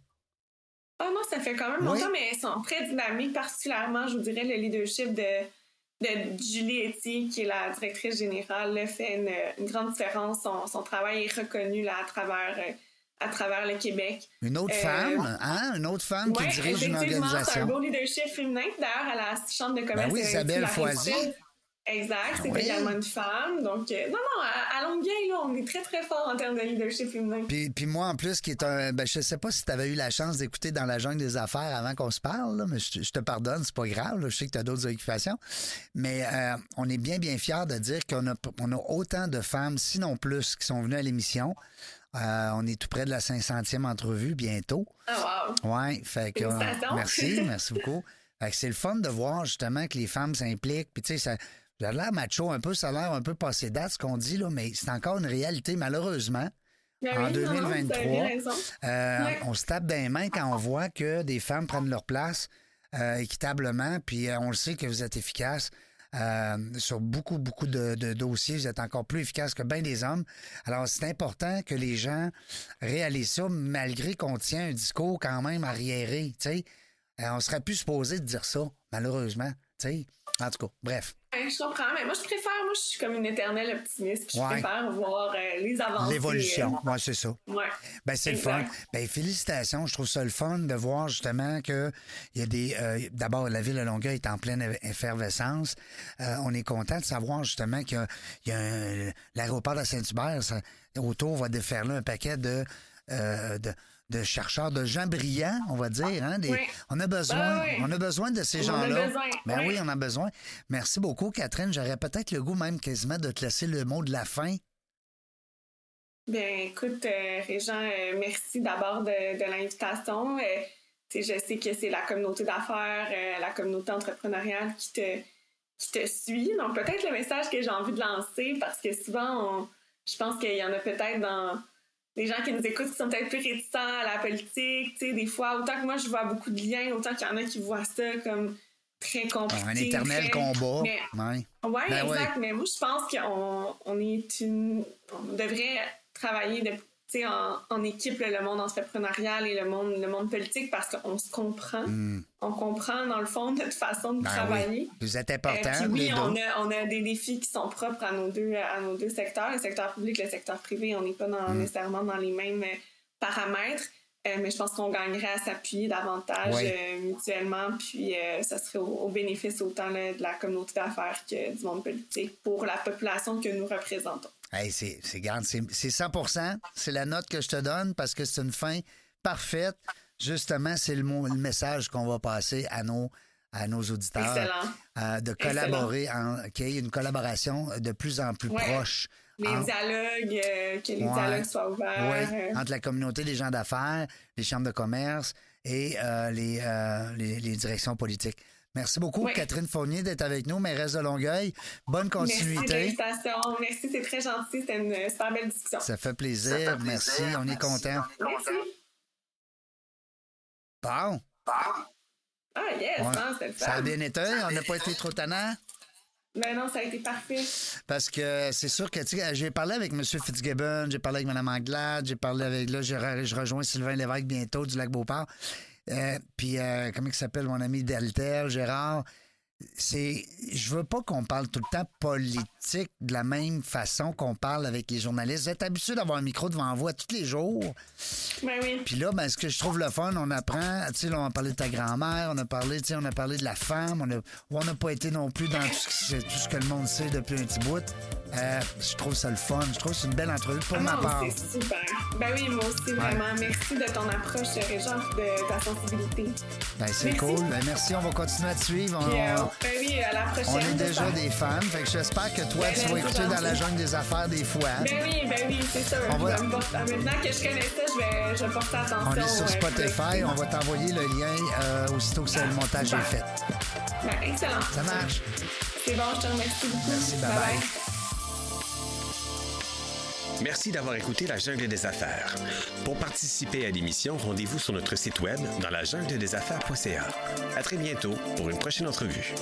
Ah 1.01 1.11
non, 1.13 1.21
ça 1.29 1.39
fait 1.39 1.55
quand 1.55 1.71
même 1.71 1.85
longtemps, 1.85 2.11
mais 2.13 2.31
ils 2.33 2.39
sont 2.39 2.61
très 2.63 2.85
dynamiques, 2.85 3.33
particulièrement, 3.33 4.09
je 4.09 4.17
vous 4.17 4.23
dirais, 4.23 4.43
le 4.43 4.55
leadership 4.57 5.15
de, 5.15 5.45
de 6.01 6.43
Julie 6.43 6.81
Etty, 6.81 7.29
qui 7.29 7.43
est 7.43 7.45
la 7.45 7.71
directrice 7.71 8.19
générale, 8.19 8.85
fait 8.89 9.17
une, 9.59 9.67
grande 9.67 9.93
différence. 9.93 10.39
Son, 10.43 10.83
travail 10.83 11.25
est 11.25 11.41
reconnu 11.41 11.83
là, 11.83 11.95
à 12.03 12.05
travers. 12.05 12.57
Euh, 12.59 12.73
à 13.21 13.27
travers 13.27 13.67
le 13.67 13.77
Québec. 13.79 14.29
Une 14.43 14.57
autre 14.57 14.77
femme, 14.77 15.39
hein? 15.41 15.75
Une 15.75 15.87
autre 15.87 16.05
femme 16.05 16.33
qui 16.33 16.47
dirige 16.47 16.85
une 16.85 16.95
organisation. 16.95 17.53
C'est 17.53 17.61
un 17.61 17.67
beau 17.67 17.81
leadership 17.81 18.29
féminin. 18.29 18.63
D'ailleurs, 18.79 19.13
à 19.13 19.17
la 19.17 19.35
Chambre 19.51 19.75
de 19.75 19.81
commerce. 19.81 20.07
Ben 20.07 20.13
oui, 20.13 20.21
Isabelle 20.21 20.69
Foisy. 20.69 21.13
Exact, 21.91 22.19
ah 22.35 22.39
c'est 22.43 22.61
également 22.61 22.91
une 22.91 23.03
femme. 23.03 23.63
Donc, 23.63 23.91
euh, 23.91 24.09
non, 24.09 24.19
non, 24.19 24.43
à, 24.77 24.83
Longueuil, 24.83 25.29
là, 25.31 25.37
on 25.45 25.55
est 25.55 25.67
très, 25.67 25.81
très 25.81 26.03
fort 26.03 26.31
en 26.31 26.37
termes 26.37 26.57
de 26.57 26.61
leadership 26.61 27.11
féminin. 27.11 27.45
Puis, 27.49 27.71
puis 27.71 27.87
moi, 27.87 28.09
en 28.09 28.15
plus, 28.15 28.43
qui 28.43 28.51
est 28.51 28.63
un. 28.63 28.93
Ben, 28.93 29.07
je 29.07 29.21
sais 29.21 29.39
pas 29.39 29.51
si 29.51 29.65
tu 29.65 29.73
avais 29.73 29.89
eu 29.89 29.95
la 29.95 30.11
chance 30.11 30.37
d'écouter 30.37 30.71
dans 30.71 30.85
la 30.85 30.99
jungle 30.99 31.19
des 31.19 31.39
affaires 31.39 31.75
avant 31.75 31.95
qu'on 31.95 32.11
se 32.11 32.21
parle, 32.21 32.63
mais 32.69 32.79
je, 32.79 33.11
te 33.11 33.21
pardonne, 33.21 33.65
c'est 33.65 33.75
pas 33.75 33.89
grave. 33.89 34.21
je 34.21 34.37
sais 34.37 34.47
que 34.47 34.53
tu 34.53 34.59
as 34.59 34.63
d'autres 34.63 34.87
occupations. 34.87 35.39
Mais 35.95 36.27
euh, 36.31 36.57
on 36.77 36.89
est 36.91 36.99
bien, 36.99 37.19
bien 37.19 37.39
fiers 37.39 37.67
de 37.67 37.79
dire 37.79 38.01
qu'on 38.07 38.27
a, 38.27 38.35
on 38.61 38.73
a 38.73 38.77
autant 38.77 39.27
de 39.27 39.41
femmes, 39.41 39.79
sinon 39.79 40.19
plus, 40.19 40.57
qui 40.57 40.67
sont 40.67 40.83
venues 40.83 40.97
à 40.97 41.03
l'émission. 41.03 41.55
Euh, 42.17 42.51
on 42.55 42.67
est 42.67 42.79
tout 42.79 42.89
près 42.89 43.07
de 43.07 43.11
la 43.11 43.21
500e 43.21 43.87
entrevue 43.87 44.35
bientôt. 44.35 44.87
Ah, 45.07 45.55
wow! 45.65 45.77
Oui, 45.77 46.03
fait 46.05 46.33
que. 46.33 46.45
merci, 46.95 47.41
merci 47.47 47.73
beaucoup. 47.73 48.05
c'est 48.53 48.69
le 48.69 48.75
fun 48.75 48.97
de 48.97 49.09
voir 49.09 49.47
justement 49.47 49.87
que 49.87 49.97
les 49.97 50.07
femmes 50.07 50.35
s'impliquent. 50.35 50.93
Puis, 50.93 51.03
tu 51.03 51.15
sais, 51.15 51.19
ça 51.19 51.37
j'ai 51.81 51.93
l'air 51.93 52.13
macho 52.13 52.51
un 52.51 52.61
peu, 52.61 52.75
ça 52.75 52.89
a 52.89 52.93
l'air 52.93 53.13
un 53.13 53.23
peu 53.23 53.35
passé 53.35 53.71
date 53.71 53.93
ce 53.93 53.99
qu'on 53.99 54.17
dit, 54.17 54.37
là, 54.37 54.49
mais 54.51 54.73
c'est 54.75 54.91
encore 54.91 55.19
une 55.19 55.27
réalité, 55.27 55.77
malheureusement. 55.77 56.49
Ben 57.01 57.27
en 57.27 57.31
2023, 57.31 58.27
euh, 58.85 59.35
on 59.45 59.55
se 59.55 59.65
tape 59.65 59.87
des 59.87 60.09
mains 60.09 60.31
quand 60.31 60.53
on 60.53 60.57
voit 60.57 60.89
que 60.89 61.23
des 61.23 61.39
femmes 61.39 61.69
prennent 61.69 61.89
leur 61.89 62.03
place 62.03 62.49
euh, 62.97 63.19
équitablement, 63.19 64.01
puis 64.05 64.29
euh, 64.29 64.41
on 64.41 64.49
le 64.49 64.57
sait 64.57 64.75
que 64.75 64.87
vous 64.87 65.05
êtes 65.05 65.17
efficace. 65.17 65.71
sur 66.79 66.99
beaucoup, 66.99 67.39
beaucoup 67.39 67.69
de, 67.69 67.95
dossiers. 68.15 68.57
Vous 68.57 68.67
êtes 68.67 68.81
encore 68.81 69.05
plus 69.05 69.21
efficace 69.21 69.55
que 69.55 69.63
bien 69.63 69.81
des 69.81 70.03
hommes. 70.03 70.25
Alors, 70.65 70.89
c'est 70.89 71.05
important 71.05 71.63
que 71.63 71.77
les 71.77 71.97
gens 71.97 72.31
réalisent 72.81 73.31
ça, 73.31 73.47
malgré 73.49 74.15
qu'on 74.15 74.37
tient 74.37 74.67
un 74.69 74.73
discours 74.73 75.21
quand 75.21 75.43
même 75.43 75.63
arriéré. 75.63 76.35
sais. 76.39 76.65
on 77.21 77.39
serait 77.39 77.61
plus 77.61 77.77
supposé 77.77 78.19
de 78.19 78.25
dire 78.25 78.45
ça, 78.45 78.69
malheureusement. 78.91 79.53
sais. 79.77 80.07
En 80.41 80.51
tout 80.51 80.67
cas, 80.67 80.73
bref. 80.85 81.17
je 81.33 81.59
comprends, 81.59 81.93
mais 81.95 82.05
moi, 82.05 82.15
je 82.15 82.21
préfère, 82.21 82.53
moi, 82.65 82.73
je 82.73 82.81
suis 82.81 82.99
comme 83.01 83.15
une 83.15 83.27
éternelle 83.27 83.77
optimiste. 83.77 84.31
Je 84.33 84.41
préfère 84.41 84.89
voir 84.93 85.35
euh, 85.35 85.61
les 85.61 85.81
avancées. 85.81 86.13
L'évolution, 86.13 86.77
euh, 86.77 86.91
oui, 86.93 87.01
c'est 87.01 87.15
ça. 87.15 87.37
Ouais. 87.49 87.65
Ben, 88.07 88.17
c'est 88.17 88.33
le 88.33 88.39
fun. 88.39 88.65
Ben, 88.93 89.09
félicitations. 89.09 89.87
Je 89.87 89.95
trouve 89.95 90.07
ça 90.07 90.23
le 90.23 90.31
fun 90.31 90.61
de 90.61 90.75
voir 90.75 91.09
justement 91.09 91.61
que 91.61 91.91
il 92.35 92.41
y 92.41 92.45
a 92.45 92.47
des. 92.47 92.77
Euh, 92.79 93.01
d'abord, 93.11 93.49
la 93.49 93.61
ville 93.61 93.75
de 93.75 93.81
Longueuil 93.81 94.15
est 94.15 94.29
en 94.29 94.39
pleine 94.39 94.77
effervescence. 94.83 95.75
on 96.21 96.55
est 96.55 96.63
content 96.63 96.99
de 96.99 97.05
savoir 97.05 97.43
justement 97.43 97.83
qu'il 97.83 98.07
y 98.47 98.53
a, 98.53 99.13
l'aéroport 99.35 99.75
de 99.75 99.83
Saint-Hubert, 99.83 100.41
autour 100.97 101.37
va 101.37 101.49
déferler 101.49 101.97
un 101.97 102.03
paquet 102.03 102.37
de, 102.37 102.65
de 103.09 103.75
de 104.11 104.23
chercheurs, 104.23 104.71
de 104.71 104.85
gens 104.85 105.07
brillants, 105.07 105.61
on 105.69 105.77
va 105.77 105.91
dire. 105.91 106.25
Hein, 106.25 106.39
On 106.91 106.99
a 107.01 107.07
besoin, 107.07 107.63
on 107.81 107.93
a 107.93 107.99
besoin 107.99 108.31
de 108.31 108.43
ces 108.43 108.63
gens-là. 108.63 109.11
Ben 109.45 109.67
oui. 109.67 109.79
on 109.81 109.89
a 109.89 109.97
besoin. 109.97 110.31
Merci 110.69 111.01
beaucoup, 111.01 111.31
Catherine. 111.31 111.73
J'aurais 111.73 111.97
peut-être 111.97 112.31
le 112.31 112.43
goût 112.43 112.55
même 112.55 112.81
quasiment 112.81 113.19
de 113.19 113.31
te 113.31 113.45
laisser 113.45 113.67
le 113.67 113.85
mot 113.85 114.03
de 114.03 114.13
la 114.13 114.25
fin. 114.25 114.57
Bien, 116.27 116.59
écoute, 116.59 117.07
euh, 117.07 117.41
Régent, 117.47 117.81
euh, 117.83 118.19
merci 118.19 118.61
d'abord 118.61 119.03
de, 119.03 119.51
l'invitation. 119.51 120.39
Euh, 120.39 120.43
je 121.15 121.23
sais 121.23 121.57
que 121.57 121.73
c'est 121.73 121.89
la 121.89 122.03
communauté 122.03 122.45
d'affaires, 122.45 123.09
la 123.41 123.51
communauté 123.53 123.93
entrepreneuriale 123.93 124.75
qui 124.77 124.93
te, 124.93 125.19
qui 125.79 125.91
te 125.91 126.07
suit. 126.07 126.53
Donc, 126.59 126.75
peut-être 126.75 127.03
le 127.05 127.13
message 127.13 127.49
que 127.49 127.63
j'ai 127.63 127.71
envie 127.71 127.93
de 127.93 128.01
lancer, 128.01 128.57
parce 128.61 128.79
que 128.79 128.93
souvent, 128.93 129.71
je 130.05 130.17
pense 130.19 130.39
qu'il 130.39 130.55
y 130.55 130.63
en 130.63 130.71
a 130.71 130.79
peut-être 130.81 131.21
dans 131.21 131.63
les 132.19 132.27
gens 132.27 132.43
qui 132.45 132.53
nous 132.53 132.67
écoutent 132.67 132.91
qui 132.91 132.97
sont 132.97 133.09
peut-être 133.09 133.29
plus 133.29 133.39
réticents 133.39 133.79
à 133.79 134.15
la 134.15 134.19
politique, 134.19 134.99
tu 134.99 135.07
sais, 135.07 135.13
des 135.13 135.27
fois, 135.27 135.61
autant 135.61 135.81
que 135.81 135.87
moi 135.87 135.97
je 135.97 136.09
vois 136.09 136.25
beaucoup 136.25 136.51
de 136.51 136.61
liens, 136.61 136.93
autant 136.93 137.15
qu'il 137.15 137.27
y 137.27 137.31
en 137.31 137.37
a 137.37 137.45
qui 137.45 137.61
voient 137.61 137.85
ça 137.85 138.17
comme 138.25 138.57
très 138.99 139.29
compliqué. 139.29 139.65
Un 139.65 139.75
éternel 139.75 140.31
combat. 140.31 140.83
Mais, 140.83 140.99
ouais, 141.15 141.71
ouais 141.71 141.83
ben 141.89 142.07
exact. 142.07 142.37
Mais 142.41 142.53
moi, 142.53 142.65
je 142.67 142.79
pense 142.79 143.03
qu'on 143.09 143.77
on 143.85 144.01
est 144.01 144.41
une. 144.41 144.85
On 145.13 145.33
devrait 145.33 145.79
travailler 146.13 146.63
de, 146.63 146.73
en, 147.17 147.59
en, 147.71 147.83
équipe 147.83 148.21
le 148.21 148.43
monde 148.45 148.61
entrepreneurial 148.61 149.47
et 149.47 149.59
le 149.59 149.69
monde, 149.69 149.95
le 149.99 150.09
monde 150.09 150.31
politique 150.31 150.71
parce 150.71 150.95
qu'on 150.95 151.19
se 151.19 151.31
comprend. 151.31 151.87
Hmm. 151.87 152.23
On 152.41 152.53
comprend, 152.53 153.07
dans 153.07 153.21
le 153.21 153.27
fond, 153.27 153.53
notre 153.53 153.73
façon 153.73 154.15
de 154.15 154.23
ben 154.23 154.31
travailler. 154.31 154.89
Vous 155.01 155.17
êtes 155.17 155.31
important. 155.31 155.71
Euh, 155.83 155.89
oui, 155.91 156.11
on 156.15 156.37
a, 156.37 156.65
on 156.65 156.71
a, 156.71 156.85
des 156.85 157.01
défis 157.01 157.41
qui 157.41 157.49
sont 157.49 157.69
propres 157.69 158.05
à 158.05 158.13
nos 158.13 158.31
deux, 158.31 158.55
à 158.55 158.81
nos 158.81 158.97
deux 158.97 159.09
secteurs, 159.09 159.51
le 159.53 159.59
secteur 159.59 159.95
public 159.95 160.21
et 160.21 160.25
le 160.25 160.31
secteur 160.31 160.59
privé. 160.59 160.95
On 160.97 161.03
n'est 161.03 161.13
pas 161.13 161.27
dans, 161.27 161.49
hmm. 161.49 161.59
nécessairement 161.59 162.05
dans 162.05 162.17
les 162.17 162.31
mêmes 162.31 162.65
paramètres. 163.19 163.85
Euh, 164.27 164.37
mais 164.41 164.51
je 164.51 164.57
pense 164.57 164.73
qu'on 164.73 164.91
gagnerait 164.91 165.33
à 165.35 165.39
s'appuyer 165.39 165.89
davantage 165.89 166.55
euh, 166.63 167.01
mutuellement, 167.01 167.69
puis 167.79 168.15
euh, 168.15 168.43
ça 168.43 168.59
serait 168.59 168.79
au, 168.79 169.09
bénéfice 169.09 169.61
autant 169.61 169.91
de 169.91 170.21
la 170.21 170.35
communauté 170.35 170.75
d'affaires 170.75 171.21
que 171.29 171.57
du 171.57 171.65
monde 171.65 171.85
politique 171.85 172.43
pour 172.43 172.67
la 172.67 172.77
population 172.79 173.41
que 173.41 173.49
nous 173.49 173.67
représentons. 173.67 174.29
Hey, 174.53 174.73
c'est, 174.73 175.01
c'est 175.03 175.91
100 175.91 176.11
C'est 176.75 176.93
la 176.93 177.05
note 177.05 177.29
que 177.29 177.41
je 177.41 177.49
te 177.49 177.57
donne 177.57 177.95
parce 177.95 178.15
que 178.15 178.25
c'est 178.25 178.41
une 178.41 178.53
fin 178.53 178.81
parfaite. 179.23 179.77
Justement, 180.19 180.77
c'est 180.77 180.95
le, 180.95 181.03
le 181.03 181.35
message 181.35 181.89
qu'on 181.89 182.07
va 182.07 182.19
passer 182.19 182.67
à 182.71 182.83
nos, 182.83 183.11
à 183.53 183.69
nos 183.69 183.83
auditeurs. 183.83 184.65
de 184.97 185.33
collaborer, 185.35 186.09
qu'il 186.55 186.71
y 186.71 186.77
ait 186.77 186.81
une 186.81 186.91
collaboration 186.91 187.69
de 187.79 187.93
plus 187.93 188.21
en 188.21 188.35
plus 188.35 188.49
proche 188.49 189.09
les 189.39 189.65
dialogues, 189.65 190.41
euh, 190.45 190.81
que 190.81 190.93
les 190.93 190.97
dialogues 190.97 191.45
soient 191.45 191.71
ouverts. 191.71 192.29
Euh. 192.33 192.55
Entre 192.57 192.71
la 192.71 192.81
communauté 192.81 193.25
des 193.25 193.35
gens 193.35 193.51
d'affaires, 193.51 194.07
les 194.37 194.43
chambres 194.43 194.67
de 194.67 194.73
commerce 194.73 195.35
et 195.65 195.97
euh, 196.03 196.31
les, 196.31 196.61
les, 197.17 197.57
directions 197.57 197.97
politiques. 197.97 198.39
Merci 198.75 199.01
beaucoup, 199.01 199.25
Catherine 199.27 199.67
Fournier, 199.67 200.03
d'être 200.03 200.23
avec 200.23 200.47
nous, 200.47 200.59
mairesse 200.59 200.93
de 200.93 201.01
Longueuil. 201.01 201.53
Bonne 201.87 202.11
continuité. 202.11 202.95
Merci 202.97 203.29
Merci, 203.61 203.89
c'est 203.91 204.03
très 204.03 204.21
gentil. 204.21 204.61
C'était 204.61 204.77
une 204.77 205.11
super 205.11 205.33
belle 205.33 205.49
discussion. 205.49 205.81
Ça 205.81 205.97
fait 205.97 206.15
plaisir. 206.15 206.79
Merci, 206.81 207.23
on 207.37 207.49
est 207.49 207.61
content. 207.61 208.03
Merci. 208.21 208.51
Bon. 210.83 211.21
Ah, 212.55 212.63
yes, 212.81 213.57
Ça 213.57 213.73
a 213.75 213.83
bien 213.83 214.01
été. 214.01 214.21
On 214.49 214.51
n'a 214.51 214.63
pas 214.63 214.77
été 214.77 214.95
trop 214.95 215.13
tannant. 215.13 215.55
Ben 216.35 216.55
non, 216.55 216.69
ça 216.69 216.81
a 216.81 216.83
été 216.83 216.99
parfait. 216.99 217.43
Parce 217.87 218.11
que 218.11 218.51
c'est 218.53 218.69
sûr 218.69 218.91
que, 218.91 219.01
j'ai 219.33 219.51
parlé 219.51 219.75
avec 219.75 219.93
M. 219.93 220.05
Fitzgibbon, 220.05 220.89
j'ai 220.89 220.99
parlé 220.99 221.17
avec 221.19 221.27
Mme 221.27 221.49
Anglade, 221.49 222.07
j'ai 222.07 222.17
parlé 222.17 222.45
avec, 222.45 222.71
là, 222.71 222.83
je, 222.83 223.35
rejoins 223.35 223.63
Sylvain 223.63 223.97
Lévesque 223.97 224.27
bientôt 224.27 224.65
du 224.65 224.77
Lac-Beauport. 224.77 225.27
Euh, 225.91 226.19
puis, 226.37 226.59
euh, 226.59 226.91
comment 226.95 227.09
il 227.09 227.15
s'appelle 227.15 227.47
mon 227.47 227.61
ami 227.61 227.85
Deltel, 227.85 228.49
Gérard? 228.49 229.05
C'est 229.77 230.25
je 230.53 230.75
veux 230.75 230.85
pas 230.85 231.03
qu'on 231.03 231.25
parle 231.25 231.49
tout 231.49 231.61
le 231.61 231.77
temps 231.77 231.89
politique 232.01 232.91
de 233.01 233.13
la 233.13 233.25
même 233.25 233.63
façon 233.63 234.13
qu'on 234.13 234.35
parle 234.35 234.67
avec 234.67 234.91
les 234.91 235.01
journalistes. 235.01 235.45
Vous 235.45 235.49
êtes 235.51 235.63
habitué 235.63 235.95
d'avoir 235.95 236.19
un 236.19 236.23
micro 236.23 236.49
devant 236.49 236.75
vous 236.75 236.91
tous 236.93 237.15
les 237.15 237.25
jours. 237.25 237.63
Ben 238.43 238.61
oui. 238.63 238.83
Puis 238.85 238.97
là, 238.97 239.11
ben, 239.13 239.29
ce 239.29 239.37
que 239.37 239.49
je 239.49 239.59
trouve 239.59 239.79
le 239.79 239.91
fun, 239.91 240.13
on 240.17 240.31
apprend, 240.31 240.87
tu 240.89 241.09
sais, 241.09 241.15
on 241.15 241.25
a 241.25 241.31
parlé 241.31 241.51
de 241.51 241.57
ta 241.57 241.69
grand-mère, 241.69 242.31
on 242.35 242.39
a 242.39 242.45
parlé, 242.45 242.81
tu 242.81 242.89
sais, 242.89 242.97
on 242.97 243.05
a 243.05 243.13
parlé 243.13 243.37
de 243.37 243.45
la 243.45 243.55
femme, 243.55 244.05
on 244.51 244.65
n'a 244.65 244.75
pas 244.75 244.93
été 244.93 245.11
non 245.11 245.31
plus 245.31 245.49
dans 245.49 245.61
tout 245.61 245.91
ce, 245.91 246.49
que 246.49 246.57
le 246.57 246.67
monde 246.67 246.87
sait 246.87 247.11
depuis 247.11 247.39
un 247.39 247.45
petit 247.45 247.59
bout. 247.61 247.83
Euh, 248.35 248.61
je 248.81 248.97
trouve 248.97 249.15
ça 249.15 249.31
le 249.31 249.37
fun. 249.37 249.61
Je 249.73 249.79
trouve 249.79 249.93
que 249.93 249.99
c'est 249.99 250.07
une 250.07 250.15
belle 250.15 250.31
entrevue 250.31 250.61
pour 250.61 250.81
ma 250.81 250.93
ah 250.93 251.03
part. 251.03 251.25
C'est 251.35 251.61
super. 251.61 251.79
Ben 252.21 252.29
oui, 252.35 252.49
moi 252.49 252.65
aussi, 252.67 252.93
vraiment. 252.93 253.35
Merci 253.39 253.75
de 253.75 253.93
ton 253.93 254.09
approche, 254.09 254.49
Régent, 254.69 254.99
de 255.17 255.49
ta 255.49 255.61
sensibilité. 255.61 256.27
Ben 256.79 256.89
c'est 256.93 257.17
cool. 257.17 257.41
Ben 257.49 257.61
merci. 257.65 257.95
On 257.95 258.01
va 258.01 258.11
continuer 258.11 258.51
à 258.51 258.55
te 258.55 258.65
suivre. 258.65 258.99
On, 259.01 259.48
euh, 259.49 259.55
ben 259.63 259.73
oui, 259.81 260.03
à 260.03 260.13
la 260.13 260.21
prochaine. 260.23 260.55
On 260.55 260.59
est 260.59 260.87
déjà 260.87 261.11
des 261.11 261.31
fans. 261.31 261.61
Fait 261.71 261.83
que 261.83 261.91
j'espère 261.91 262.33
que 262.35 262.43
toi, 262.43 262.67
ben, 262.67 262.75
tu 262.75 262.93
vas 262.93 262.99
écouter 262.99 263.27
dans 263.27 263.41
la 263.41 263.55
jungle 263.55 263.77
des 263.77 263.95
affaires 263.95 264.29
des 264.29 264.45
fois. 264.45 264.69
Ben 264.85 264.97
oui, 265.03 265.23
ben 265.29 265.47
oui, 265.49 265.61
c'est 265.73 265.89
sûr. 265.89 265.99
Maintenant 266.09 266.59
que 267.23 267.33
je 267.33 267.39
connais 267.39 267.61
ça, 267.63 267.83
je 267.87 267.99
vais, 267.99 268.37
je 268.37 268.45
vais 268.45 268.53
porter 268.53 268.77
attention. 268.77 269.11
On 269.11 269.15
est 269.15 269.29
sur 269.29 269.49
Spotify. 269.49 270.25
On 270.25 270.35
va 270.35 270.47
t'envoyer 270.47 270.93
le 270.93 271.03
lien 271.03 271.37
euh, 271.63 271.89
aussitôt 271.89 272.23
que 272.23 272.39
le 272.39 272.55
montage 272.55 272.93
est 272.93 272.97
fait. 272.97 273.25
Ben, 274.05 274.31
excellent. 274.31 274.61
Ça 274.75 274.83
marche. 274.83 275.23
C'est 275.85 275.95
bon, 275.95 276.03
je 276.17 276.21
te 276.21 276.33
remercie 276.33 276.67
beaucoup. 276.67 276.91
Merci, 276.91 277.17
bye. 277.17 277.31
bye. 277.31 277.88
Merci 280.43 280.71
d'avoir 280.71 280.95
écouté 280.95 281.27
La 281.27 281.37
Jungle 281.37 281.67
des 281.67 281.85
Affaires. 281.85 282.35
Pour 282.85 282.97
participer 282.97 283.67
à 283.67 283.71
l'émission, 283.71 284.17
rendez-vous 284.17 284.59
sur 284.59 284.73
notre 284.73 284.95
site 284.95 285.21
web 285.21 285.39
dans 285.61 285.71
la 285.71 285.83
jungle 285.83 286.17
des 286.19 286.35
affaires.ca. 286.35 287.09
À 287.57 287.63
très 287.63 287.77
bientôt 287.77 288.15
pour 288.37 288.49
une 288.49 288.59
prochaine 288.59 288.87
entrevue. 288.87 289.35